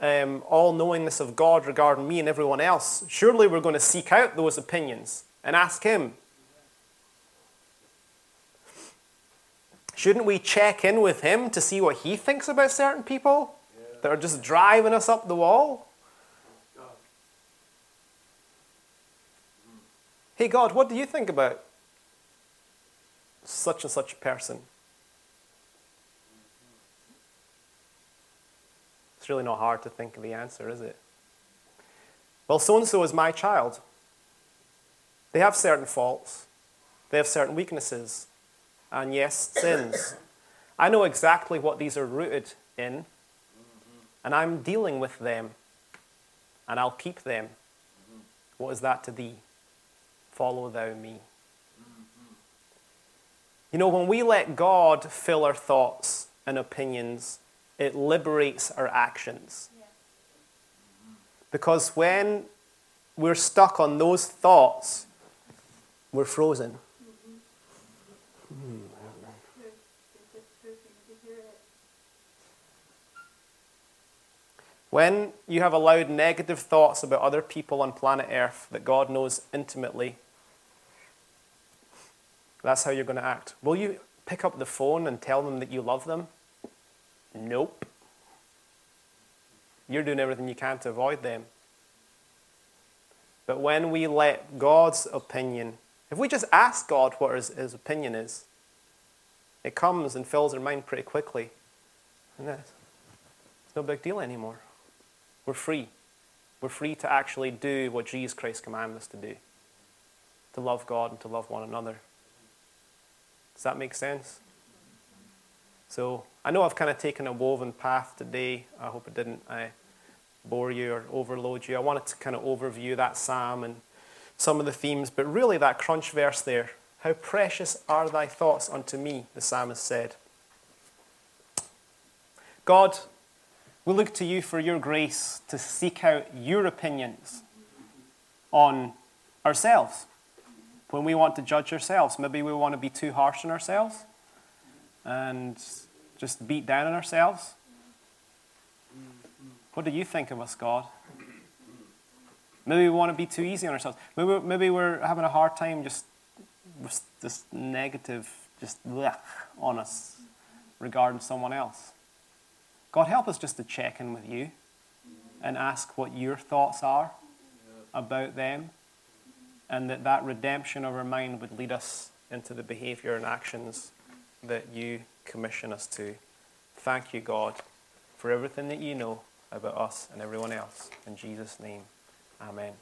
um, 0.00 0.42
all 0.48 0.72
knowingness 0.72 1.20
of 1.20 1.34
God 1.34 1.66
regarding 1.66 2.06
me 2.06 2.20
and 2.20 2.28
everyone 2.28 2.60
else, 2.60 3.04
surely 3.08 3.46
we're 3.46 3.60
going 3.60 3.74
to 3.74 3.80
seek 3.80 4.12
out 4.12 4.36
those 4.36 4.56
opinions 4.56 5.24
and 5.42 5.56
ask 5.56 5.82
Him. 5.82 6.14
Shouldn't 9.96 10.24
we 10.24 10.38
check 10.38 10.84
in 10.84 11.00
with 11.00 11.22
Him 11.22 11.50
to 11.50 11.60
see 11.60 11.80
what 11.80 11.96
He 11.98 12.16
thinks 12.16 12.48
about 12.48 12.70
certain 12.70 13.02
people 13.02 13.56
that 14.02 14.10
are 14.10 14.16
just 14.16 14.42
driving 14.42 14.94
us 14.94 15.08
up 15.08 15.26
the 15.26 15.34
wall? 15.34 15.88
Hey, 20.36 20.46
God, 20.46 20.72
what 20.72 20.88
do 20.88 20.94
you 20.94 21.04
think 21.04 21.28
about 21.28 21.64
such 23.42 23.82
and 23.82 23.90
such 23.90 24.12
a 24.12 24.16
person? 24.16 24.60
It's 29.28 29.30
really 29.30 29.44
not 29.44 29.58
hard 29.58 29.82
to 29.82 29.90
think 29.90 30.16
of 30.16 30.22
the 30.22 30.32
answer, 30.32 30.70
is 30.70 30.80
it? 30.80 30.96
Well, 32.48 32.58
so 32.58 32.78
and 32.78 32.88
so 32.88 33.02
is 33.02 33.12
my 33.12 33.30
child. 33.30 33.80
They 35.32 35.38
have 35.40 35.54
certain 35.54 35.84
faults, 35.84 36.46
they 37.10 37.18
have 37.18 37.26
certain 37.26 37.54
weaknesses, 37.54 38.28
and 38.90 39.14
yes, 39.14 39.50
sins. 39.52 40.14
I 40.78 40.88
know 40.88 41.04
exactly 41.04 41.58
what 41.58 41.78
these 41.78 41.98
are 41.98 42.06
rooted 42.06 42.54
in, 42.78 43.04
and 44.24 44.34
I'm 44.34 44.62
dealing 44.62 44.98
with 44.98 45.18
them, 45.18 45.50
and 46.66 46.80
I'll 46.80 46.90
keep 46.92 47.20
them. 47.20 47.50
What 48.56 48.70
is 48.70 48.80
that 48.80 49.04
to 49.04 49.10
thee? 49.10 49.34
Follow 50.32 50.70
thou 50.70 50.94
me. 50.94 51.18
You 53.72 53.78
know, 53.78 53.88
when 53.88 54.06
we 54.06 54.22
let 54.22 54.56
God 54.56 55.04
fill 55.04 55.44
our 55.44 55.52
thoughts 55.52 56.28
and 56.46 56.56
opinions, 56.56 57.40
it 57.78 57.94
liberates 57.94 58.70
our 58.72 58.88
actions. 58.88 59.70
Because 61.50 61.96
when 61.96 62.44
we're 63.16 63.34
stuck 63.34 63.80
on 63.80 63.98
those 63.98 64.26
thoughts, 64.26 65.06
we're 66.12 66.24
frozen. 66.24 66.78
Mm-hmm. 68.52 68.78
When 74.90 75.32
you 75.46 75.60
have 75.60 75.74
allowed 75.74 76.08
negative 76.08 76.58
thoughts 76.58 77.02
about 77.02 77.20
other 77.20 77.42
people 77.42 77.82
on 77.82 77.92
planet 77.92 78.28
Earth 78.30 78.68
that 78.70 78.84
God 78.84 79.10
knows 79.10 79.42
intimately, 79.52 80.16
that's 82.62 82.84
how 82.84 82.90
you're 82.90 83.04
going 83.04 83.16
to 83.16 83.24
act. 83.24 83.54
Will 83.62 83.76
you 83.76 84.00
pick 84.24 84.44
up 84.44 84.58
the 84.58 84.66
phone 84.66 85.06
and 85.06 85.20
tell 85.20 85.42
them 85.42 85.60
that 85.60 85.70
you 85.70 85.82
love 85.82 86.06
them? 86.06 86.28
Nope. 87.34 87.84
You're 89.88 90.02
doing 90.02 90.20
everything 90.20 90.48
you 90.48 90.54
can 90.54 90.78
to 90.80 90.90
avoid 90.90 91.22
them. 91.22 91.46
But 93.46 93.60
when 93.60 93.90
we 93.90 94.06
let 94.06 94.58
God's 94.58 95.06
opinion, 95.12 95.78
if 96.10 96.18
we 96.18 96.28
just 96.28 96.44
ask 96.52 96.88
God 96.88 97.14
what 97.18 97.34
his, 97.34 97.48
his 97.48 97.72
opinion 97.72 98.14
is, 98.14 98.44
it 99.64 99.74
comes 99.74 100.14
and 100.14 100.26
fills 100.26 100.52
our 100.52 100.60
mind 100.60 100.86
pretty 100.86 101.02
quickly. 101.02 101.50
And 102.38 102.48
it's 102.48 102.72
no 103.74 103.82
big 103.82 104.02
deal 104.02 104.20
anymore. 104.20 104.60
We're 105.46 105.54
free. 105.54 105.88
We're 106.60 106.68
free 106.68 106.94
to 106.96 107.10
actually 107.10 107.50
do 107.50 107.90
what 107.90 108.06
Jesus 108.06 108.34
Christ 108.34 108.62
commanded 108.62 108.96
us 108.96 109.06
to 109.08 109.16
do 109.16 109.36
to 110.54 110.60
love 110.60 110.86
God 110.86 111.12
and 111.12 111.20
to 111.20 111.28
love 111.28 111.48
one 111.50 111.62
another. 111.62 112.00
Does 113.54 113.62
that 113.62 113.78
make 113.78 113.94
sense? 113.94 114.40
So 115.88 116.24
I 116.44 116.50
know 116.50 116.62
I've 116.62 116.74
kind 116.74 116.90
of 116.90 116.98
taken 116.98 117.26
a 117.26 117.32
woven 117.32 117.72
path 117.72 118.14
today. 118.16 118.66
I 118.78 118.88
hope 118.88 119.08
it 119.08 119.14
didn't 119.14 119.42
uh, 119.48 119.66
bore 120.44 120.70
you 120.70 120.92
or 120.92 121.04
overload 121.10 121.66
you. 121.66 121.76
I 121.76 121.80
wanted 121.80 122.06
to 122.06 122.16
kind 122.16 122.36
of 122.36 122.42
overview 122.42 122.94
that 122.96 123.16
psalm 123.16 123.64
and 123.64 123.76
some 124.36 124.60
of 124.60 124.66
the 124.66 124.72
themes, 124.72 125.10
but 125.10 125.30
really 125.30 125.56
that 125.58 125.78
crunch 125.78 126.10
verse 126.10 126.42
there. 126.42 126.70
How 127.00 127.14
precious 127.14 127.82
are 127.88 128.08
thy 128.08 128.26
thoughts 128.26 128.68
unto 128.68 128.98
me, 128.98 129.26
the 129.34 129.40
psalmist 129.40 129.82
said. 129.82 130.16
God, 132.64 132.98
we 133.84 133.94
look 133.94 134.12
to 134.14 134.24
you 134.26 134.42
for 134.42 134.60
your 134.60 134.78
grace 134.78 135.40
to 135.48 135.56
seek 135.56 136.04
out 136.04 136.26
your 136.36 136.66
opinions 136.66 137.42
on 138.52 138.92
ourselves. 139.46 140.04
When 140.90 141.04
we 141.04 141.14
want 141.14 141.34
to 141.36 141.42
judge 141.42 141.72
ourselves, 141.72 142.18
maybe 142.18 142.42
we 142.42 142.52
want 142.52 142.74
to 142.74 142.78
be 142.78 142.90
too 142.90 143.12
harsh 143.12 143.44
on 143.44 143.50
ourselves 143.50 144.04
and 145.04 145.62
just 146.18 146.46
beat 146.46 146.66
down 146.66 146.86
on 146.86 146.92
ourselves. 146.92 147.54
What 149.74 149.84
do 149.84 149.90
you 149.90 150.04
think 150.04 150.30
of 150.30 150.40
us, 150.40 150.54
God? 150.54 150.86
Maybe 152.66 152.82
we 152.82 152.90
want 152.90 153.10
to 153.10 153.16
be 153.16 153.26
too 153.26 153.42
easy 153.42 153.66
on 153.66 153.72
ourselves. 153.72 153.96
Maybe, 154.16 154.40
maybe 154.40 154.70
we're 154.70 154.98
having 155.06 155.24
a 155.24 155.28
hard 155.28 155.56
time 155.56 155.82
just 155.82 156.04
with 156.82 157.00
this 157.20 157.44
negative, 157.52 158.28
just 158.60 158.86
blech 158.86 159.18
on 159.58 159.78
us 159.78 160.20
regarding 160.78 161.20
someone 161.20 161.52
else. 161.52 161.92
God, 162.92 163.06
help 163.06 163.28
us 163.28 163.38
just 163.38 163.56
to 163.56 163.64
check 163.64 164.00
in 164.00 164.12
with 164.12 164.28
you 164.28 164.50
and 165.42 165.56
ask 165.56 165.96
what 165.96 166.16
your 166.16 166.36
thoughts 166.36 166.82
are 166.82 167.12
about 167.94 168.36
them, 168.36 168.70
and 169.70 169.88
that 169.88 170.04
that 170.04 170.24
redemption 170.24 170.84
of 170.84 170.94
our 170.94 171.04
mind 171.04 171.40
would 171.40 171.58
lead 171.58 171.72
us 171.72 172.10
into 172.30 172.52
the 172.52 172.62
behavior 172.62 173.14
and 173.14 173.24
actions 173.24 173.92
that 174.42 174.66
you 174.72 175.00
commission 175.24 175.72
us 175.72 175.86
to. 175.86 176.14
Thank 176.76 177.12
you, 177.12 177.20
God, 177.20 177.54
for 178.16 178.30
everything 178.30 178.68
that 178.68 178.78
you 178.78 178.94
know 178.94 179.22
about 179.50 179.76
us 179.76 180.08
and 180.12 180.22
everyone 180.22 180.52
else. 180.52 180.90
In 181.06 181.16
Jesus' 181.16 181.58
name, 181.60 181.82
amen. 182.40 182.74